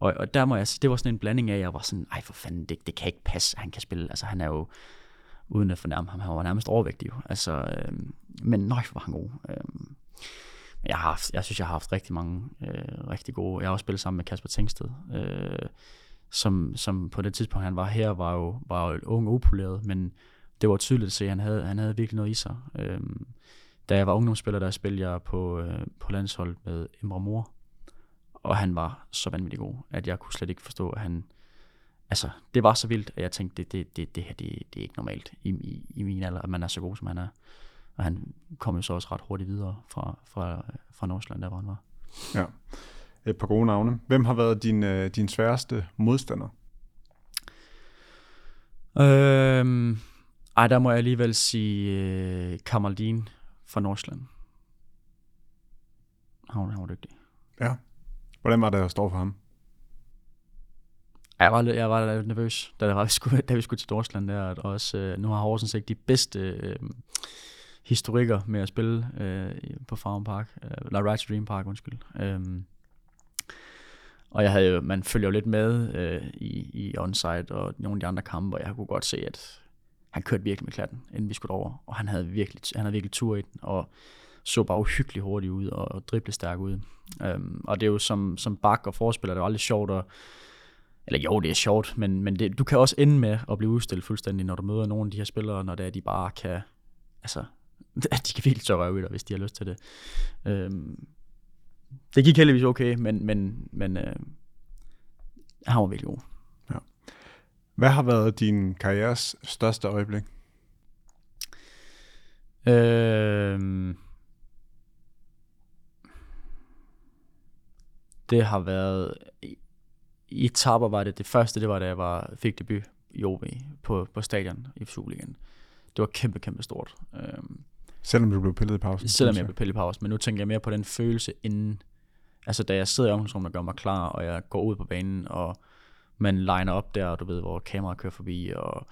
[0.00, 1.80] og, og der må jeg sige, det var sådan en blanding af, at jeg var
[1.80, 4.10] sådan, ej, for fanden, det, det kan ikke passe, at han kan spille.
[4.10, 4.66] Altså, han er jo,
[5.48, 7.14] uden at fornærme ham, han var nærmest overvægtig jo.
[7.24, 7.92] Altså, øh,
[8.42, 9.28] men nøj, hvor var han god.
[9.48, 9.96] Øhm,
[10.82, 13.62] men jeg, har haft, jeg synes, jeg har haft rigtig mange øh, rigtig gode.
[13.62, 15.68] Jeg har også spillet sammen med Kasper Tengsted, øh,
[16.30, 19.84] som, som på det tidspunkt, han var her, var jo, var jo ung og upoleret,
[19.84, 20.12] men
[20.60, 22.56] det var tydeligt at se, at han havde, han havde virkelig noget i sig.
[22.78, 23.00] Øh,
[23.88, 27.50] da jeg var ungdomsspiller, der spillede jeg på, øh, på landshold med Emre Mor,
[28.34, 31.24] og han var så vanvittig god, at jeg kunne slet ikke forstå, at han...
[32.10, 34.80] Altså, det var så vildt, at jeg tænkte, det, det, det, det her, det, det
[34.80, 37.18] er ikke normalt i, i, i min alder, at man er så god, som han
[37.18, 37.28] er.
[37.98, 41.56] Og han kom jo så også ret hurtigt videre fra, fra, fra Nordsjælland, der hvor
[41.56, 41.76] han var.
[42.34, 42.44] Ja.
[43.30, 44.00] Et par gode navne.
[44.06, 46.48] Hvem har været din, øh, din sværeste modstander?
[49.00, 49.98] Øhm,
[50.56, 53.28] ej, der må jeg alligevel sige øh, Kamaldin
[53.66, 54.22] fra Nordsjælland.
[56.50, 57.10] Han, var- han var dygtig.
[57.60, 57.76] Ja.
[58.40, 59.34] Hvordan var det at stå for ham?
[61.40, 63.78] Ej, Jeg var, lidt- jeg var lidt nervøs, da, var, vi skulle, da vi skulle
[63.78, 66.76] til Nordsjælland der, og også, øh, nu har Horsens ikke de bedste øh,
[67.88, 69.50] historikker med at spille øh,
[69.86, 71.98] på Farm Park, øh, eller Dream Park, undskyld.
[72.20, 72.64] Øhm,
[74.30, 77.96] og jeg havde jo, man følger jo lidt med øh, i, i onsite og nogle
[77.96, 79.62] af de andre kampe, og jeg kunne godt se, at
[80.10, 82.92] han kørte virkelig med klatten, inden vi skulle over, og han havde virkelig, han havde
[82.92, 83.88] virkelig tur i den, og
[84.42, 86.80] så bare uhyggeligt hurtigt ud, og, og drible stærk ud.
[87.22, 89.90] Øhm, og det er jo som, som bak og forspiller, det er jo aldrig sjovt
[89.90, 90.04] at,
[91.06, 93.70] eller jo, det er sjovt, men, men det, du kan også ende med at blive
[93.70, 96.30] udstillet fuldstændig, når du møder nogle af de her spillere, når det er, de bare
[96.30, 96.60] kan,
[97.22, 97.44] altså,
[98.26, 99.78] de kan virkelig tørre røv i dig, hvis de har lyst til det.
[100.46, 101.06] Øhm,
[102.14, 104.16] det gik heldigvis okay, men, men, men øh,
[105.66, 106.18] han var virkelig god.
[107.78, 110.22] Hvad har været din karrieres største øjeblik?
[112.66, 113.96] Øhm,
[118.30, 119.58] det har været i,
[120.28, 123.44] etapper var det det første det var da jeg var fik debut i OB
[123.82, 125.36] på, på stadion i Superligaen.
[125.96, 126.94] Det var kæmpe kæmpe stort.
[127.14, 127.60] Øhm,
[128.08, 129.08] Selvom du blev pillet i pausen?
[129.08, 131.82] selvom jeg blev pillet i pause, men nu tænker jeg mere på den følelse inden
[132.46, 134.84] altså da jeg sidder i omklædningsrummet og gør mig klar og jeg går ud på
[134.84, 135.56] banen og
[136.18, 138.86] man liner op der, og du ved hvor kameraet kører forbi og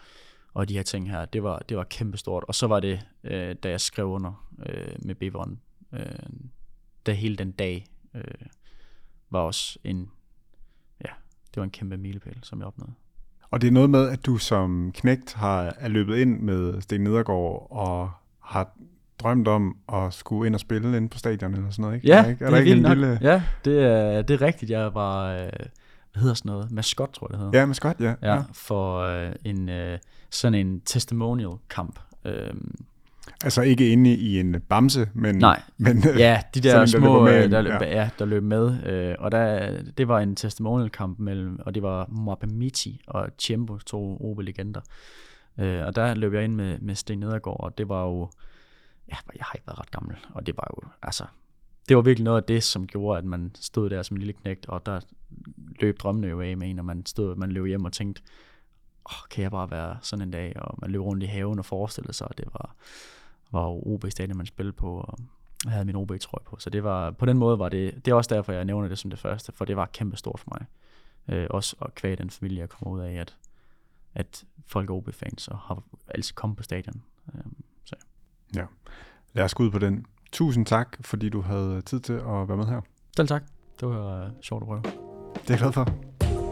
[0.57, 2.45] og de her ting her, det var, det var kæmpe stort.
[2.49, 5.61] Og så var det, øh, da jeg skrev under øh, med Biveren,
[5.93, 6.01] øh,
[7.07, 8.23] da hele den dag øh,
[9.31, 10.11] var også en,
[11.05, 11.11] ja,
[11.49, 12.93] det var en kæmpe milepæl, som jeg opnåede.
[13.51, 17.01] Og det er noget med, at du som knægt har er løbet ind med Sten
[17.01, 18.11] Nedergaard og
[18.41, 18.77] har
[19.19, 22.09] drømt om at skulle ind og spille inde på stadion eller sådan noget, ikke?
[22.09, 23.19] Ja, er, der ikke, er der ikke en lille...
[23.23, 24.71] Ja, det er, det er rigtigt.
[24.71, 25.51] Jeg var, øh,
[26.13, 27.59] hvad hedder sådan noget, maskot, tror jeg det hedder.
[27.59, 28.35] Ja, godt, ja.
[28.35, 29.99] ja, for øh, en, øh,
[30.31, 31.99] sådan en testimonial kamp.
[32.25, 32.75] Øhm,
[33.45, 35.39] Altså ikke inde i en bamse, men...
[35.39, 37.85] nej, men ja, de der sådan der små, med øh, der, ja.
[37.85, 38.01] ja.
[38.01, 38.87] Ja, der løb med.
[38.87, 43.79] Øh, og der, det var en testimonial kamp mellem, og det var Mapamiti og Chembo,
[43.79, 44.81] to OB-legender.
[45.59, 48.31] Øh, og der løb jeg ind med, med Sten Nedergaard, og det var jo,
[49.09, 51.27] ja, jeg har ikke været ret gammel, og det var jo, altså,
[51.89, 54.33] det var virkelig noget af det, som gjorde, at man stod der som en lille
[54.33, 55.01] knægt, og der
[55.81, 58.23] løb drømmene jo af med en, og man stod, man løb hjem og tænkte,
[59.05, 61.65] oh, kan jeg bare være sådan en dag, og man løb rundt i haven og
[61.65, 62.75] forestillede sig, at det var,
[63.53, 65.19] var jo OB stadion, man spillede på, og
[65.65, 68.15] jeg havde min OB-trøje på, så det var, på den måde var det, det er
[68.15, 70.67] også derfor, jeg nævner det som det første, for det var kæmpe stort for mig.
[71.29, 73.37] Øh, også at kvæge den familie, jeg kom ud af, at,
[74.15, 77.03] at folk er OB-fans og har altid kommet på stadion.
[77.35, 77.41] Øh,
[78.55, 78.67] så.
[79.33, 80.07] Lad os gå ud på den.
[80.33, 82.81] Tusind tak, fordi du havde tid til at være med her.
[83.17, 83.43] Selv tak.
[83.81, 84.83] Det var øh, sjovt at prøve.
[84.83, 86.46] Det er jeg glad for.